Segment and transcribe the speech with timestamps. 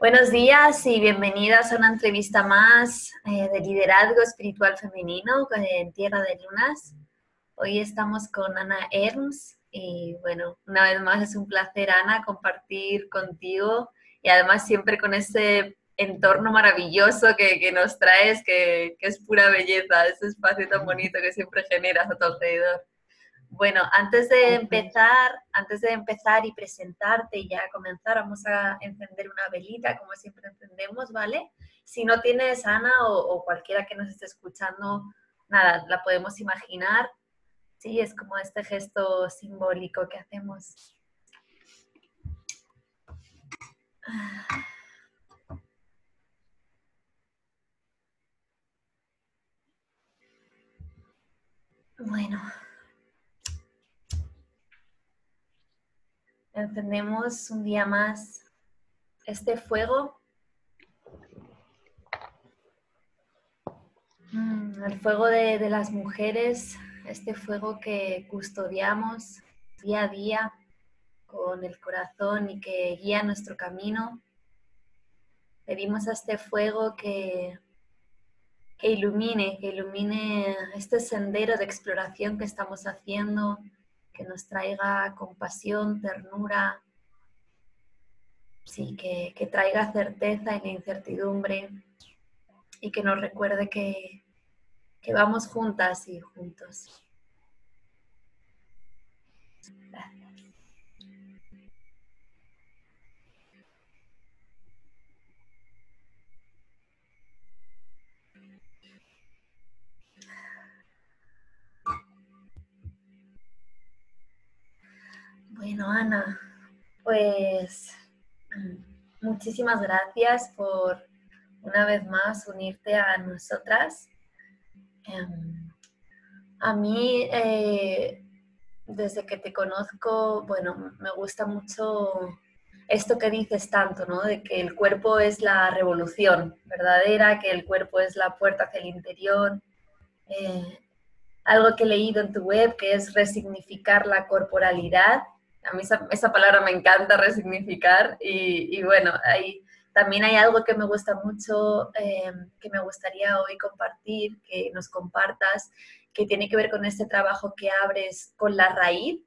[0.00, 6.22] Buenos días y bienvenidas a una entrevista más eh, de liderazgo espiritual femenino en Tierra
[6.22, 6.94] de Lunas.
[7.54, 13.10] Hoy estamos con Ana Erms y bueno, una vez más es un placer Ana compartir
[13.10, 13.90] contigo
[14.22, 20.06] y además siempre con ese entorno maravilloso que, nos traes, que, que, es pura belleza,
[20.06, 22.86] ese espacio tan bonito que siempre generas a tu alrededor.
[23.52, 29.28] Bueno, antes de empezar, antes de empezar y presentarte y ya comenzar, vamos a encender
[29.28, 31.50] una velita, como siempre encendemos, ¿vale?
[31.84, 35.02] Si no tienes Ana o, cualquiera que nos esté escuchando,
[35.48, 37.10] nada, la podemos imaginar.
[37.78, 40.96] Sí, es como este gesto simbólico que hacemos.
[51.98, 52.40] Bueno.
[56.54, 58.44] Encendemos un día más
[59.26, 60.20] este fuego.
[64.32, 66.76] Mm, el fuego de, las mujeres,
[67.06, 69.40] este fuego que custodiamos
[69.82, 70.52] día a día
[71.26, 74.20] con el corazón y que guía nuestro camino.
[75.64, 77.58] Pedimos a este fuego que,
[78.78, 83.58] que ilumine, que ilumine este sendero de exploración que estamos haciendo,
[84.20, 86.78] que nos traiga compasión, ternura,
[88.64, 91.70] sí, que, traiga certeza en la incertidumbre
[92.82, 94.22] y que nos recuerde que,
[95.00, 97.02] que vamos juntas y juntos.
[99.88, 100.19] Gracias.
[115.80, 116.40] Bueno, Ana,
[117.02, 117.96] pues
[119.22, 121.02] muchísimas gracias por
[121.62, 124.06] una vez más unirte a nosotras.
[125.04, 125.72] Em,
[126.58, 128.22] a mí, eh,
[128.86, 132.28] desde que te conozco, bueno, me gusta mucho
[132.86, 134.20] esto que dices tanto, ¿no?
[134.20, 138.80] De que el cuerpo es la revolución verdadera, que el cuerpo es la puerta hacia
[138.80, 139.62] el interior.
[140.28, 140.78] Eh,
[141.44, 145.22] algo que he leído en tu web, que es resignificar la corporalidad
[145.64, 150.86] a mí esa, palabra me encanta resignificar y, bueno, hay, también hay algo que me
[150.86, 155.70] gusta mucho, em, que me gustaría hoy compartir, que nos compartas,
[156.12, 159.20] que tiene que ver con este trabajo que abres con la raíz,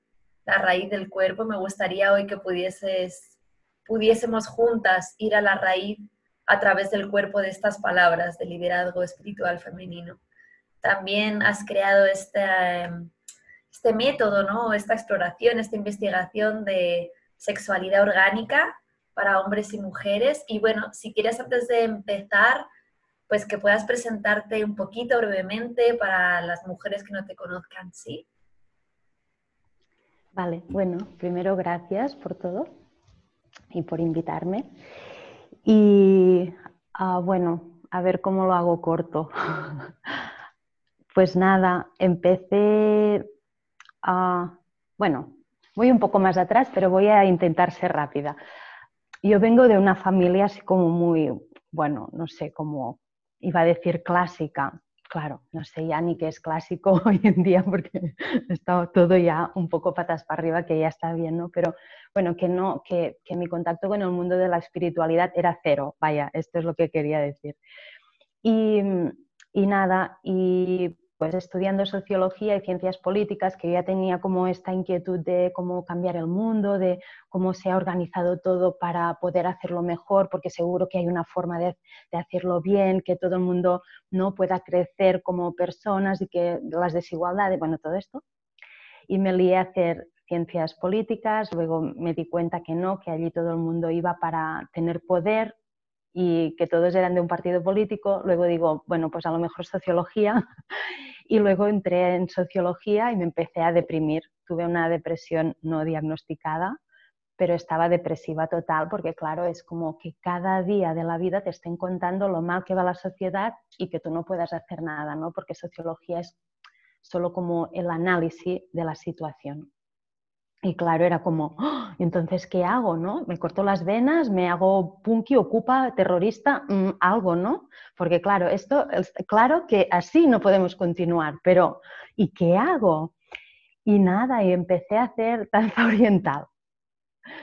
[0.46, 1.46] la raíz del cuerpo.
[1.46, 3.38] Me gustaría hoy que pudieses,
[3.86, 6.00] pudiésemos juntas ir a la raíz
[6.46, 10.20] a través del cuerpo de estas palabras de liderazgo espiritual femenino.
[10.82, 13.02] También has creado esta...
[13.73, 14.72] Este método, ¿no?
[14.72, 18.79] esta exploración, esta investigación de sexualidad orgánica
[19.16, 20.45] para hombres y mujeres.
[20.47, 22.67] Y bueno, si quieres antes de empezar,
[23.28, 28.28] pues que puedas presentarte un poquito brevemente para las mujeres que no te conozcan, ¿sí?
[30.34, 32.67] Vale, bueno, primero gracias por todo
[33.72, 34.69] y por invitarme.
[35.63, 36.53] Y
[36.94, 39.29] ah, bueno, a ver cómo lo hago corto.
[41.16, 43.33] pues nada, empecé
[44.97, 45.34] bueno,
[45.75, 48.36] voy un poco más atrás, pero voy a intentar ser rápida.
[49.22, 51.31] Yo vengo de una familia así como muy,
[51.72, 53.00] bueno, no sé, como
[53.40, 54.81] iba a decir clásica.
[55.09, 58.16] Claro, no sé ya ni qué es clásico hoy en día porque
[58.50, 61.50] está todo ya un poco patas para arriba, que ya está bien, ¿no?
[61.50, 61.75] Pero
[62.14, 65.96] bueno, que no, que, que mi contacto con el mundo de la espiritualidad era cero,
[66.00, 67.56] vaya, esto es lo que quería decir.
[68.41, 68.81] Y,
[69.53, 75.51] y nada, y estudiando sociología y ciencias políticas, que ya tenía como esta inquietud de
[75.53, 80.50] cómo cambiar el mundo, de cómo se ha organizado todo para poder hacerlo mejor, porque
[80.50, 81.75] seguro que hay una forma de,
[82.11, 87.59] hacerlo bien, que todo el mundo no pueda crecer como personas y que las desigualdades,
[87.59, 88.23] bueno, todo esto.
[89.07, 93.31] Y me lié a hacer ciencias políticas, luego me di cuenta que no, que allí
[93.31, 95.55] todo el mundo iba para tener poder,
[96.14, 99.66] y que todos eran de un partido político, luego digo, bueno, pues a lo mejor
[99.66, 100.48] sociología
[101.26, 104.24] y luego entré en sociología y me empecé a deprimir.
[104.46, 106.78] Tuve una depresión no diagnosticada,
[107.36, 111.50] pero estaba depresiva total porque claro, es como que cada día de la vida te
[111.50, 115.16] estén contando lo mal que va la sociedad y que tú no puedas hacer nada,
[115.16, 115.32] ¿no?
[115.32, 116.38] Porque sociología es
[117.02, 119.72] solo como el análisis de la situación.
[120.64, 121.94] Y claro, era como, ¡Ah!
[122.00, 122.96] entonces, ¿qué hago?
[122.96, 123.26] ¿no?
[123.28, 127.68] Me corto las venas, me hago punky, ocupa, terrorista, mm, algo, ¿no?
[127.98, 128.88] Porque claro, esto,
[129.28, 131.82] claro que así no podemos continuar, pero
[132.16, 133.14] ¿y qué hago?
[133.84, 136.46] Y nada, y empecé a hacer danza oriental.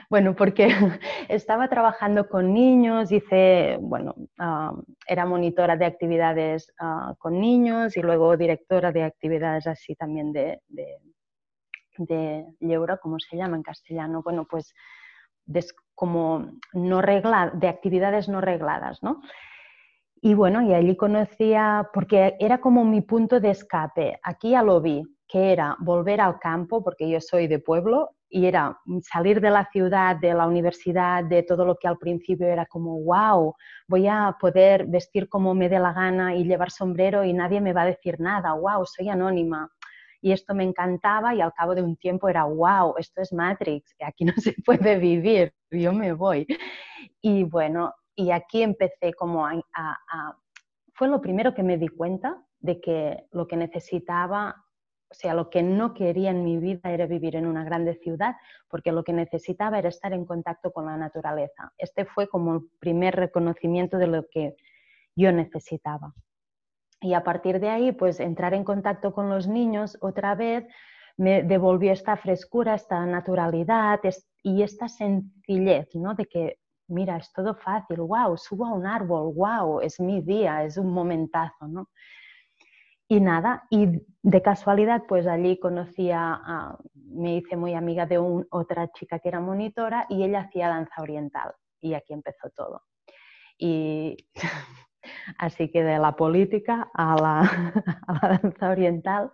[0.09, 0.67] Bueno, porque
[1.29, 4.73] estaba trabajando con niños, hice, bueno, ah,
[5.07, 10.59] era monitora de actividades ah, con niños y luego directora de actividades así también de,
[11.97, 12.45] de
[13.01, 14.21] como se llama en castellano.
[14.23, 14.73] Bueno, pues
[15.95, 19.21] como no regla, de actividades no regladas, ¿no?
[20.21, 24.19] Y bueno, y allí conocía, porque era como mi punto de escape.
[24.23, 28.45] Aquí ya lo vi, que era volver al campo, porque yo soy de pueblo, y
[28.45, 32.65] era salir de la ciudad, de la universidad, de todo lo que al principio era
[32.65, 33.53] como, wow,
[33.87, 37.73] voy a poder vestir como me dé la gana y llevar sombrero y nadie me
[37.73, 39.69] va a decir nada, wow, soy anónima.
[40.21, 43.95] Y esto me encantaba y al cabo de un tiempo era, wow, esto es Matrix,
[43.99, 46.45] aquí no se puede vivir, yo me voy.
[47.21, 49.63] Y bueno, y aquí empecé como a,
[50.93, 54.63] Fue lo primero que me di cuenta de que lo que necesitaba,
[55.09, 58.35] o sea, lo que no quería en mi vida era vivir en una grande ciudad,
[58.69, 61.73] porque lo que necesitaba era estar en contacto con la naturaleza.
[61.77, 64.55] Este fue como el primer reconocimiento de lo que
[65.15, 66.13] yo necesitaba.
[67.01, 70.65] Y a partir de ahí, pues entrar en contacto con los niños otra vez
[71.17, 73.99] me devolvió esta frescura, esta naturalidad
[74.43, 76.13] y esta sencillez, ¿no?
[76.13, 76.59] De que
[76.91, 80.91] mira, es todo fácil, wow, subo a un árbol, wow, es mi día, es un
[80.91, 81.89] momentazo, ¿no?
[83.07, 88.17] Y nada, y de casualidad, pues allí conocí a, me hice muy amiga de
[88.49, 92.83] otra chica que era monitora y ella hacía danza oriental y aquí empezó todo.
[93.57, 94.15] Y
[95.37, 99.31] así que de la política a la, danza oriental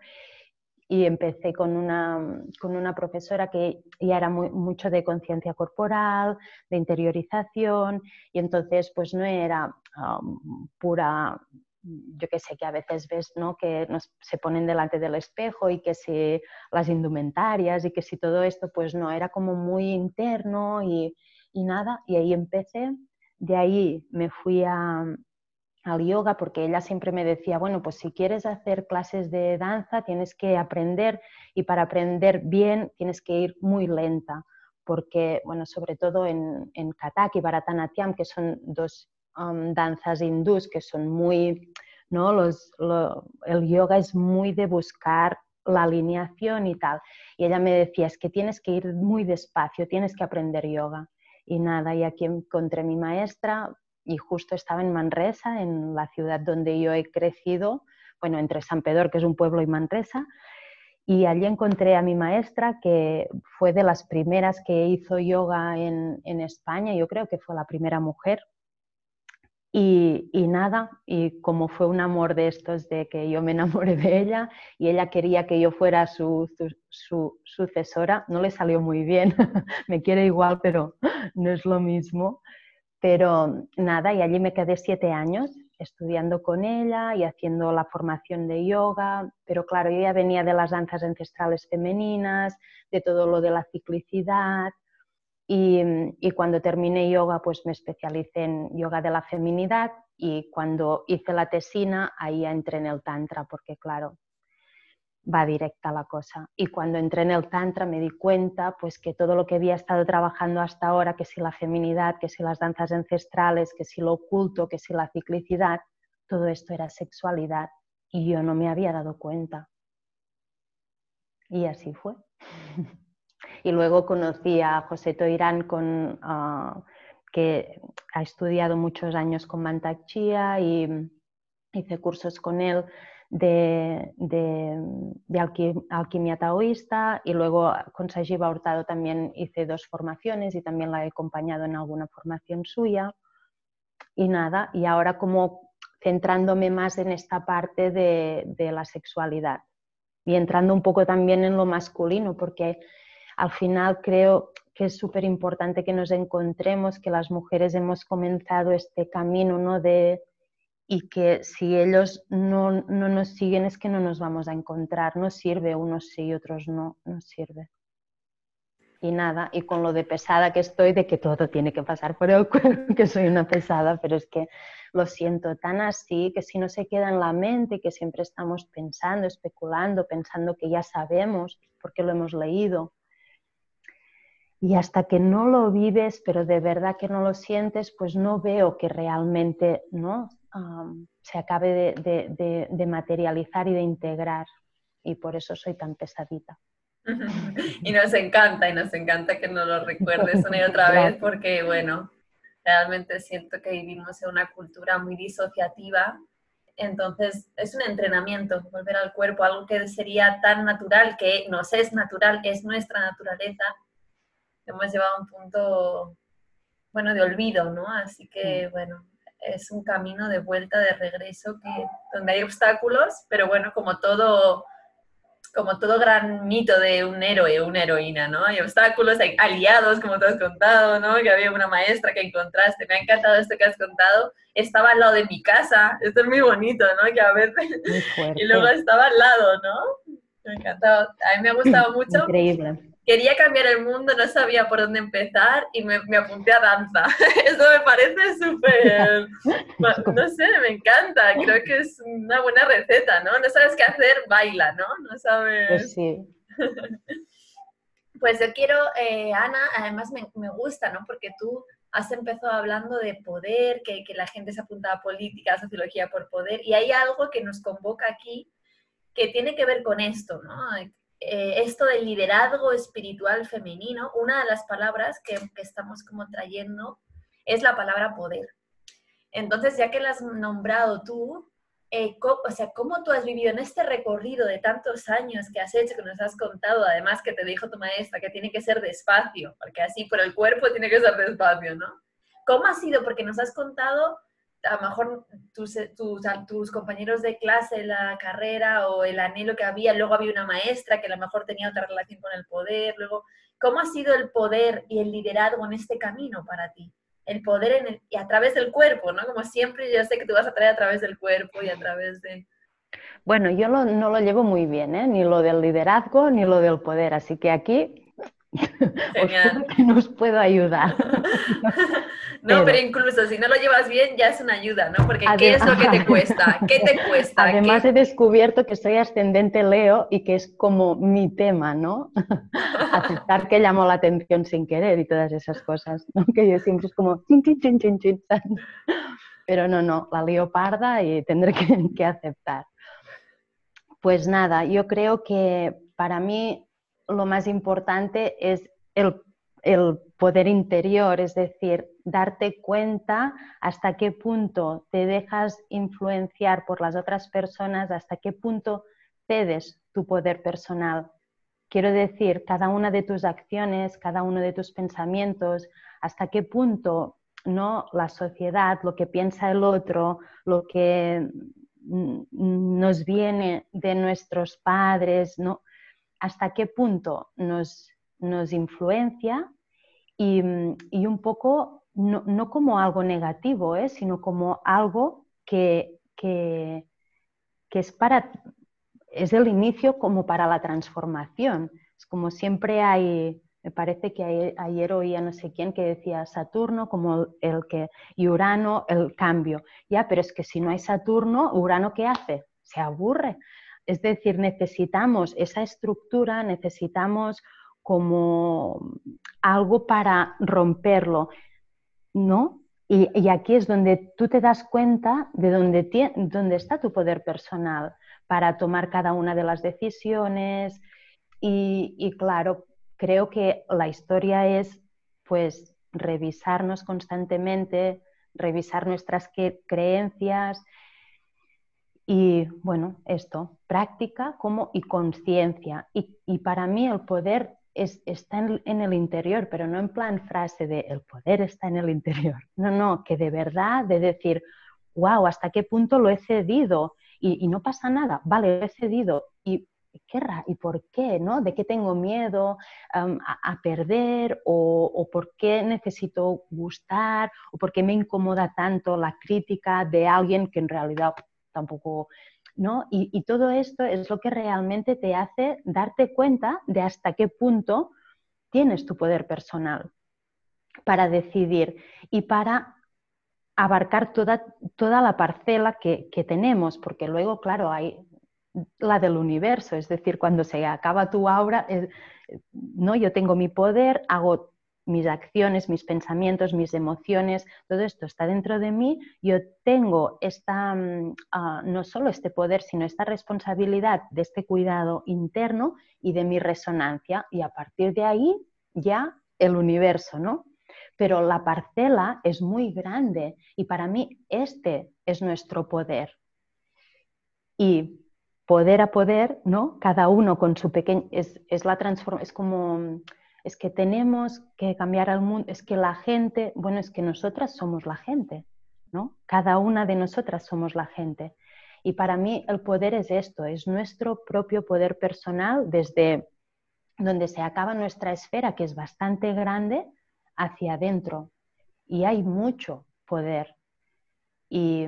[0.90, 6.38] y empecé con una, con una profesora que ya era mucho de conciencia corporal,
[6.70, 11.42] de interiorización, y entonces pues no era um, pura,
[11.84, 13.58] yo que sé, que a veces ves ¿no?
[13.58, 16.42] que nos, se ponen delante del espejo y que si
[16.72, 21.18] las indumentarias y que si todo esto, pues no, era como muy interno y,
[21.52, 22.96] y nada, y ahí empecé.
[23.40, 25.06] De ahí me fui a,
[25.88, 30.04] al yoga porque ella siempre me decía, bueno, pues si quieres hacer clases de danza
[30.04, 31.22] tienes que aprender
[31.54, 34.46] y para aprender bien tienes que ir muy lenta
[34.88, 40.70] porque, bueno, sobre todo en, en Kathak y Bharatanatyam, que son dos um, danzas hindús
[40.70, 41.74] que son muy,
[42.10, 42.32] ¿no?
[42.32, 42.72] Los,
[43.46, 47.02] el yoga es muy de buscar la alineación y tal.
[47.36, 51.10] Y ella me decía, es que tienes que ir muy despacio, tienes que aprender yoga.
[51.46, 53.70] Y nada, y aquí encontré mi maestra,
[54.08, 57.84] y justo estaba en Manresa, en la ciudad donde yo he crecido,
[58.22, 60.26] bueno, entre San Pedro, que es un pueblo, y Manresa,
[61.06, 66.22] y allí encontré a mi maestra, que fue de las primeras que hizo yoga en,
[66.24, 68.40] en España, yo creo que fue la primera mujer.
[69.74, 73.96] Y, y, nada, y como fue un amor de estos, de que yo me enamoré
[73.96, 74.50] de ella
[74.80, 79.36] y ella quería que yo fuera su, su, su sucesora, no le salió muy bien,
[79.88, 80.96] me quiere igual, pero
[81.36, 82.42] no es lo mismo.
[83.00, 88.48] Pero nada, y allí me quedé siete años estudiando con ella y haciendo la formación
[88.48, 92.58] de yoga, pero claro, yo ya venía de las danzas ancestrales femeninas,
[92.92, 94.72] de todo lo de la ciclicidad,
[95.50, 101.32] y, cuando terminé yoga, pues me especialicé en yoga de la feminidad y cuando hice
[101.32, 104.18] la tesina, ahí entré en el tantra, porque claro,
[105.34, 106.50] va directa la cosa.
[106.56, 109.76] Y cuando entré en el Tantra me di cuenta pues que todo lo que había
[109.76, 114.02] estado trabajando hasta ahora, que si la feminidad, que si las danzas ancestrales, que si
[114.02, 115.82] lo oculto, que si la ciclicidad,
[116.28, 117.70] todo esto era sexualidad
[118.10, 119.70] y yo no me había dado cuenta.
[121.50, 122.16] Y así fue.
[123.64, 126.84] y luego conocí a José Toirán, con, ah,
[127.32, 127.82] que
[128.14, 131.10] ha estudiado muchos años con Mantak Chia y
[131.74, 132.86] hice cursos con él
[133.30, 134.14] de,
[135.90, 141.08] alquimia taoísta y luego con Sajiva Hurtado también hice dos formaciones y también la he
[141.08, 143.14] acompañado en alguna formación suya.
[144.16, 149.62] Y nada, y ahora como centrándome más en esta parte de, de la sexualidad
[150.26, 152.80] y entrando un poco también en lo masculino, porque
[153.38, 158.72] al final creo que es súper importante que nos encontremos, que las mujeres hemos comenzado
[158.72, 159.80] este camino ¿no?
[159.80, 160.22] de,
[160.88, 165.18] y que si ellos no, no, nos siguen es que no nos vamos a encontrar,
[165.18, 167.70] nos sirve, unos sí y otros no, nos sirve.
[169.02, 172.18] Y nada, y con lo de pesada que estoy, de que todo tiene que pasar
[172.18, 174.48] por el cuerpo, que soy una pesada, pero es que
[174.94, 178.66] lo siento tan así, que si no se queda en la mente, que siempre estamos
[178.66, 182.94] pensando, especulando, pensando que ya sabemos, porque lo hemos leído.
[184.60, 188.40] Y hasta que no lo vives, pero de verdad que no lo sientes, pues no
[188.42, 190.30] veo que realmente ¿no?
[191.22, 194.48] se acabe de, materializar y de integrar.
[195.04, 196.58] Y por eso soy tan pesadita.
[197.84, 201.64] y nos encanta, y nos encanta que nos lo recuerdes una y otra vez, porque
[201.64, 202.12] bueno,
[202.66, 206.20] realmente siento que vivimos en una cultura muy disociativa,
[206.76, 211.94] entonces es un entrenamiento, volver al cuerpo, algo que sería tan natural, que nos es
[211.94, 213.64] natural, es nuestra naturaleza,
[214.72, 216.18] hemos llevado a un punto,
[216.92, 217.88] bueno, de olvido, ¿no?
[217.88, 219.06] Así que, bueno,
[219.40, 224.66] es un camino de vuelta, de regreso, que, donde hay obstáculos, pero bueno, como todo
[225.56, 228.46] como todo gran mito de un héroe una heroína, ¿no?
[228.46, 231.16] Hay obstáculos, hay aliados, como tú has contado, ¿no?
[231.16, 232.86] Que había una maestra que encontraste.
[232.88, 234.34] Me ha encantado esto que has contado.
[234.54, 235.98] Estaba al lado de mi casa.
[236.02, 237.12] Esto es muy bonito, ¿no?
[237.12, 237.56] Que a veces...
[238.36, 240.16] y luego estaba al lado, ¿no?
[240.44, 241.08] Me ha encantado.
[241.08, 242.20] A mí me ha gustado mucho.
[242.20, 247.06] Increíble quería cambiar el mundo, no sabía por dónde empezar y me, apunté a danza.
[247.46, 249.30] Eso me parece súper,
[250.14, 253.40] no sé, me encanta, creo que es una buena receta, ¿no?
[253.40, 254.86] No sabes qué hacer, baila, ¿no?
[255.10, 255.68] No sabes...
[255.70, 256.18] Pues sí.
[258.20, 261.02] Pues yo quiero, eh, Ana, además me, me, gusta, ¿no?
[261.06, 265.54] Porque tú has empezado hablando de poder, que, que la gente se apunta a política,
[265.54, 268.52] a sociología por poder, y hay algo que nos convoca aquí
[269.14, 270.58] que tiene que ver con esto, ¿no?
[271.20, 277.00] Eh, esto del liderazgo espiritual femenino, una de las palabras que, estamos como trayendo
[277.46, 278.48] es la palabra poder.
[279.32, 281.52] Entonces, ya que la has nombrado tú,
[281.90, 285.74] eh, o sea, ¿cómo tú has vivido en este recorrido de tantos años que has
[285.74, 288.82] hecho, que nos has contado, además que te dijo tu maestra que tiene que ser
[288.82, 292.02] despacio, porque así por el cuerpo tiene que ser despacio, ¿no?
[292.46, 293.04] ¿Cómo ha sido?
[293.04, 294.20] Porque nos has contado
[294.68, 295.94] a lo mejor tus, eh,
[296.48, 301.00] tus, compañeros de clase, la carrera o el anhelo que había, luego había una maestra
[301.00, 303.24] que a lo mejor tenía otra relación con el poder, luego,
[303.60, 306.92] ¿cómo ha sido el poder y el liderazgo en este camino para ti?
[307.26, 309.26] El poder en el, y a través del cuerpo, ¿no?
[309.26, 311.78] Como siempre, yo sé que tú vas a traer a través del cuerpo y a
[311.78, 312.48] través de...
[313.26, 315.08] Bueno, yo no lo llevo muy bien, ¿eh?
[315.08, 318.07] ni lo del liderazgo ni lo del poder, así que aquí
[319.14, 319.66] Genial.
[319.76, 320.96] que nos puedo ayudar.
[322.42, 325.06] No, pero, incluso si no lo llevas bien ya es una ayuda, ¿no?
[325.06, 326.60] Porque ¿qué es lo que te cuesta?
[326.68, 327.44] ¿Qué te cuesta?
[327.44, 332.12] Además he descubierto que soy ascendente Leo y que es como mi tema, ¿no?
[332.94, 336.26] Aceptar que llamo la atención sin querer y todas esas cosas, ¿no?
[336.34, 338.24] Que yo siempre es como chin, chin, chin, chin, chin.
[339.46, 342.66] Pero no, no, la lío parda y tendré que, que aceptar.
[344.02, 346.67] Pues nada, yo creo que para mí
[347.08, 349.22] lo más importante es el,
[350.18, 357.30] poder interior, es decir, darte cuenta hasta qué punto te dejas influenciar por las otras
[357.30, 358.86] personas, hasta qué punto
[359.28, 361.12] cedes tu poder personal.
[361.70, 365.68] Quiero decir, cada una de tus acciones, cada uno de tus pensamientos,
[366.02, 371.28] hasta qué punto no la sociedad, lo que piensa el otro, lo que
[371.84, 375.62] nos viene de nuestros padres, ¿no?
[376.20, 377.90] Hasta qué punto nos,
[378.52, 379.52] influencia
[380.18, 383.90] y, un poco no, como algo negativo, ¿eh?
[383.90, 386.00] sino como algo que,
[387.72, 388.32] es, para,
[389.12, 391.72] es el inicio como para la transformación.
[391.98, 396.90] Es como siempre hay, me parece que ayer, oía no sé quién que decía Saturno
[396.90, 399.64] como el que, y Urano el cambio.
[399.90, 402.46] Ya, pero es que si no hay Saturno, Urano ¿qué hace?
[402.64, 403.38] Se aburre.
[403.88, 407.42] Es decir, necesitamos esa estructura, necesitamos
[407.82, 409.00] como
[409.42, 411.30] algo para romperlo,
[412.14, 412.62] ¿no?
[412.90, 417.96] Y, aquí es donde tú te das cuenta de dónde, está tu poder personal
[418.28, 420.82] para tomar cada una de las decisiones.
[421.40, 422.66] Y, y claro,
[422.98, 424.82] creo que la historia es
[425.24, 428.02] pues revisarnos constantemente,
[428.34, 429.30] revisar nuestras
[429.66, 430.64] creencias
[432.10, 435.90] y bueno, esto, práctica como y conciencia.
[435.94, 440.68] Y, para mí el poder es, está en, el interior, pero no en plan frase
[440.68, 442.42] de el poder está en el interior.
[442.56, 444.42] No, no, que de verdad, de decir,
[444.96, 446.96] wow, ¿hasta qué punto lo he cedido?
[447.20, 449.26] Y, no pasa nada, vale, he cedido.
[449.44, 449.68] ¿Y
[450.08, 451.20] qué ¿Y por qué?
[451.20, 451.42] ¿no?
[451.42, 452.58] ¿De qué tengo miedo
[452.94, 454.42] a, perder?
[454.46, 457.32] O, ¿O por qué necesito gustar?
[457.52, 461.14] ¿O por qué me incomoda tanto la crítica de alguien que en realidad
[461.58, 462.10] tampoco,
[462.56, 462.86] ¿no?
[462.92, 467.92] Y, todo esto es lo que realmente te hace darte cuenta de hasta qué punto
[468.52, 469.92] tienes tu poder personal
[470.86, 471.78] para decidir
[472.12, 472.76] y para
[473.56, 474.46] abarcar toda,
[474.76, 477.98] toda la parcela que, tenemos, porque luego, claro, hay
[478.78, 481.66] la del universo, es decir, cuando se acaba tu aura,
[482.52, 484.52] no, yo tengo mi poder, hago
[484.88, 490.74] mis acciones, mis pensamientos, mis emociones, todo esto está dentro de mí, yo tengo esta,
[490.74, 496.24] mm, ah, no solo este poder, sino esta responsabilidad de este cuidado interno y de
[496.24, 497.28] mi resonancia.
[497.32, 498.36] Y a partir de ahí
[498.74, 500.46] ya el universo, ¿no?
[500.96, 506.12] Pero la parcela es muy grande y para mí este es nuestro poder.
[507.58, 508.02] Y
[508.46, 509.78] poder a poder, ¿no?
[509.80, 513.02] Cada uno con su pequeño, es, es la transformación, es como
[513.48, 517.56] es que tenemos que cambiar al mundo, es que la gente, bueno, es que nosotras
[517.56, 518.44] somos la gente,
[518.92, 519.16] ¿no?
[519.26, 521.34] Cada una de nosotras somos la gente.
[521.82, 526.28] Y para mí el poder es esto, es nuestro propio poder personal desde
[526.98, 529.86] donde se acaba nuestra esfera, que es bastante grande,
[530.36, 531.32] hacia adentro.
[531.86, 533.56] Y hay mucho poder.
[534.50, 534.88] Y,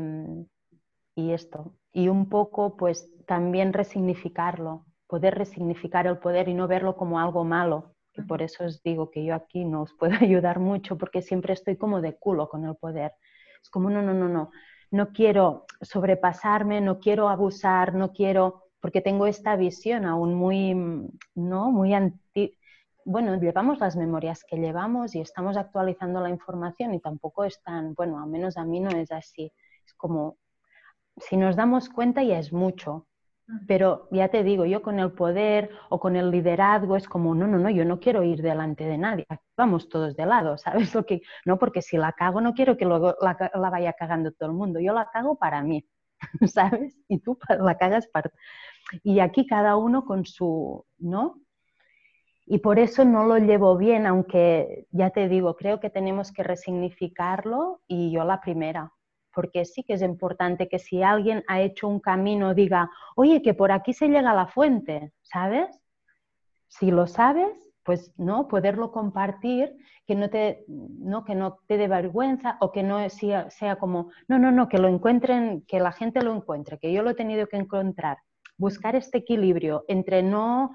[1.15, 1.75] y esto.
[1.93, 7.45] Y un poco, pues también resignificarlo, poder resignificar el poder y no verlo como algo
[7.45, 11.53] malo, por eso os digo que yo aquí no os puedo ayudar mucho porque siempre
[11.53, 13.13] estoy como de culo con el poder.
[13.61, 14.51] Es como, no, no, no, no,
[14.91, 20.73] no quiero sobrepasarme, no quiero abusar, no quiero, porque tengo esta visión aún muy,
[21.35, 21.71] ¿no?
[21.71, 22.57] Muy anti...
[23.05, 27.93] Bueno, llevamos las memorias que llevamos y estamos actualizando la información y tampoco es tan,
[27.95, 29.51] bueno, al menos a mí no es así.
[29.85, 30.37] Es como,
[31.17, 33.07] si nos damos cuenta ya es mucho,
[33.67, 37.47] pero ya te digo, yo con el poder o con el liderazgo es como, no,
[37.47, 39.25] no, no, yo no quiero ir delante de nadie,
[39.57, 41.21] vamos todos de lado, ¿sabes lo que?
[41.45, 44.55] No, porque si la cago no quiero que luego la, la vaya cagando todo el
[44.55, 45.85] mundo, yo la cago para mí,
[46.47, 46.97] ¿sabes?
[47.07, 48.31] Y tú la cagas para...
[49.03, 51.41] Y aquí cada uno con su, ¿no?
[52.45, 56.41] Y por eso no lo llevo bien, aunque ya te digo, creo que tenemos que
[56.41, 58.91] resignificarlo y yo la primera,
[59.33, 63.53] porque sí que es importante que si alguien ha hecho un camino diga, oye, que
[63.53, 65.69] por aquí se llega a la fuente, ¿sabes?
[66.67, 71.87] Si lo sabes, pues no, poderlo compartir, que no te, no, que no te dé
[71.87, 75.91] vergüenza o que no sea, sea como, no, no, no, que lo encuentren, que la
[75.91, 78.17] gente lo encuentre, que yo lo he tenido que encontrar.
[78.57, 80.71] Buscar este equilibrio entre no,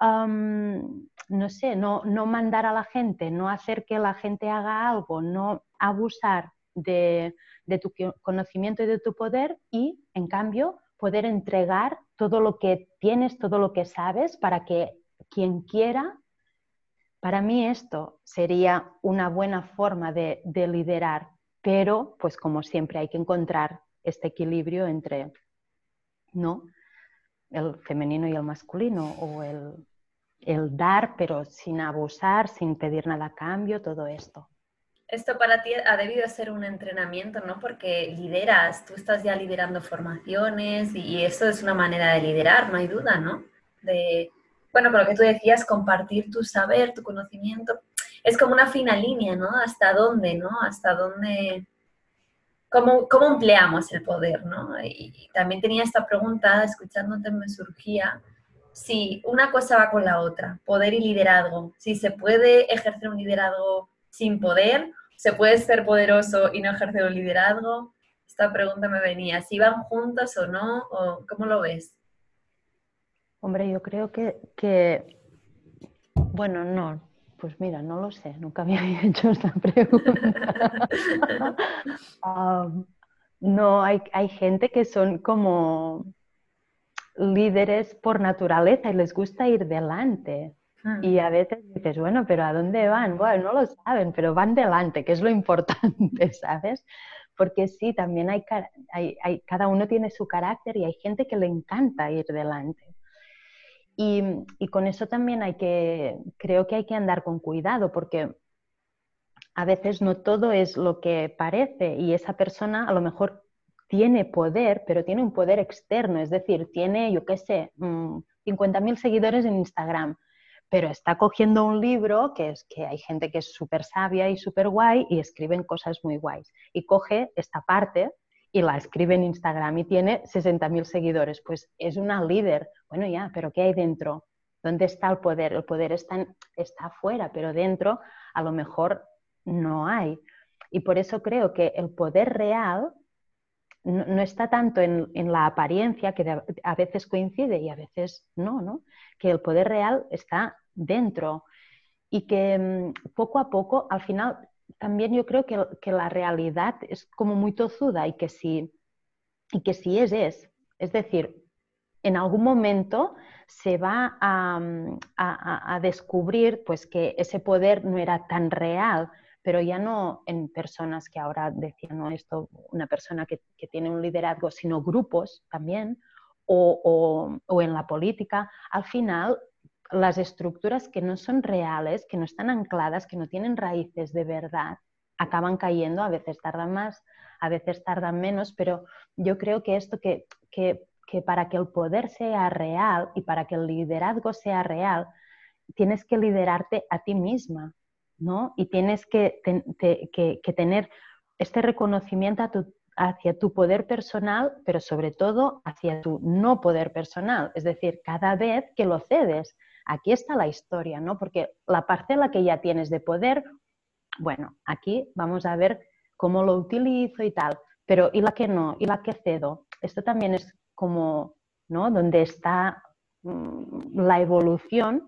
[0.00, 5.22] no sé, no, no mandar a la gente, no hacer que la gente haga algo,
[5.22, 7.34] no abusar de,
[7.66, 7.92] de tu
[8.22, 13.58] conocimiento y de tu poder y, en cambio, poder entregar todo lo que tienes, todo
[13.58, 14.92] lo que sabes para que
[15.28, 16.18] quien quiera,
[17.20, 21.28] para mí esto sería una buena forma de, liderar,
[21.60, 25.32] pero pues como siempre hay que encontrar este equilibrio entre
[26.32, 26.62] ¿no?
[27.50, 29.86] el femenino y el masculino o el,
[30.40, 34.48] el dar pero sin abusar, sin pedir nada a cambio, todo esto
[35.08, 37.60] esto para ti ha debido ser un entrenamiento, ¿no?
[37.60, 42.78] Porque lideras, tú estás ya liderando formaciones y eso es una manera de liderar, no
[42.78, 43.44] hay duda, ¿no?
[43.82, 44.30] De,
[44.72, 47.80] bueno, con lo que tú decías, compartir tu saber, tu conocimiento,
[48.24, 49.48] es como una fina línea, ¿no?
[49.64, 50.50] Hasta dónde, ¿no?
[50.60, 51.64] Hasta dónde,
[52.68, 54.76] cómo, cómo empleamos el poder, ¿no?
[54.82, 58.20] Y también tenía esta pregunta, escuchándote me surgía,
[58.72, 63.16] si una cosa va con la otra, poder y liderazgo, si se puede ejercer un
[63.16, 64.92] liderazgo sin poder?
[65.16, 67.94] ¿Se puede ser poderoso y no ejercer un liderazgo?
[68.26, 70.84] Esta pregunta me venía, ¿si van juntos o no?
[70.90, 71.94] ¿O ¿Cómo lo ves?
[73.40, 75.18] Hombre, yo creo que, que,
[76.14, 77.00] bueno, no,
[77.38, 80.88] pues mira, no lo sé, nunca me había hecho esta pregunta.
[83.40, 86.06] no, hay, hay gente que son como
[87.16, 90.55] líderes por naturaleza y les gusta ir delante.
[90.86, 91.04] Mm.
[91.04, 93.18] Y a veces dices, bueno, pero ¿a dónde van?
[93.18, 96.86] Bueno, no lo saben, pero van delante, que es lo importante, ¿sabes?
[97.36, 98.44] Porque sí, también hay,
[98.92, 102.94] hay, cada uno tiene su carácter y hay gente que le encanta ir delante.
[103.96, 104.22] Y,
[104.58, 108.36] y, con eso también hay que, creo que hay que andar con cuidado, porque
[109.54, 113.42] a veces no todo es lo que parece y esa persona a lo mejor
[113.88, 118.96] tiene poder, pero tiene un poder externo, es decir, tiene, yo qué sé, 50.000 mm,
[118.96, 120.16] seguidores en Instagram,
[120.68, 124.36] pero está cogiendo un libro que es que hay gente que es súper sabia y
[124.36, 126.52] súper guay y escriben cosas muy guays.
[126.72, 128.12] Y coge esta parte
[128.52, 131.40] y la escribe en Instagram y tiene 60.000 seguidores.
[131.44, 132.68] Pues es una líder.
[132.88, 134.24] Bueno, ya, pero ¿qué hay dentro?
[134.62, 135.52] ¿Dónde está el poder?
[135.52, 136.26] El poder está,
[136.56, 138.00] está afuera, pero dentro
[138.34, 139.04] a lo mejor
[139.44, 140.18] no hay.
[140.70, 142.92] Y por eso creo que el poder real
[143.86, 148.82] no, está tanto en, la apariencia, que a veces coincide y a veces no, ¿no?
[149.18, 151.44] Que el poder real está dentro
[152.10, 157.06] y que mm, poco a poco, al final, también yo creo que, la realidad es
[157.06, 158.72] como muy tozuda y que si,
[159.52, 160.50] y que si es, es.
[160.78, 161.44] Es decir,
[162.02, 163.14] en algún momento
[163.46, 169.10] se va a, descubrir pues, que ese poder no era tan real,
[169.46, 172.10] pero ya no en personas que ahora decían ¿no?
[172.10, 176.00] esto, una persona que, tiene un liderazgo, sino grupos también,
[176.46, 178.50] o, o en la política.
[178.72, 179.38] Al final,
[179.92, 184.24] las estructuras que no son reales, que no están ancladas, que no tienen raíces de
[184.24, 184.78] verdad,
[185.16, 187.04] acaban cayendo, a veces tardan más,
[187.40, 190.88] a veces tardan menos, pero yo creo que esto que, que,
[191.24, 195.06] para que el poder sea real y para que el liderazgo sea real,
[195.76, 197.74] tienes que liderarte a ti misma,
[198.18, 198.54] ¿no?
[198.56, 199.40] Y tienes que,
[200.56, 200.90] tener
[201.38, 202.48] este reconocimiento
[202.96, 207.52] hacia tu poder personal, pero sobre todo hacia tu no poder personal.
[207.54, 211.18] Es decir, cada vez que lo cedes, aquí está la historia, ¿no?
[211.18, 213.44] Porque la parcela que ya tienes de poder,
[214.18, 215.80] bueno, aquí vamos a ver
[216.16, 218.76] cómo lo utilizo y tal, pero ¿y la que no?
[218.78, 219.66] ¿Y la que cedo?
[219.82, 221.36] Esto también es como,
[221.68, 221.90] ¿no?
[221.90, 222.82] Donde está
[223.22, 225.06] mm, la evolución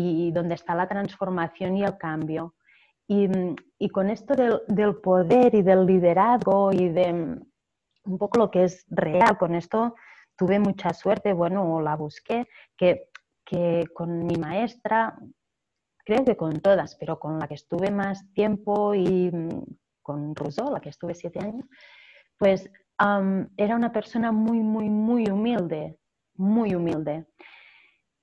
[0.00, 2.54] y donde está la transformación y el cambio.
[3.12, 4.34] Y, con esto
[4.68, 7.40] del, poder y del liderazgo y de mm,
[8.04, 9.96] un poco lo que es real, con esto
[10.36, 13.08] tuve mucha suerte, bueno, la busqué, que,
[13.44, 15.18] que con mi maestra,
[16.04, 19.64] creo que con todas, pero con la que estuve más tiempo y mm,
[20.02, 21.66] con Rousseau, la que estuve siete años,
[22.38, 22.70] pues
[23.56, 25.98] era una persona muy, muy, muy humilde,
[26.34, 27.26] muy humilde.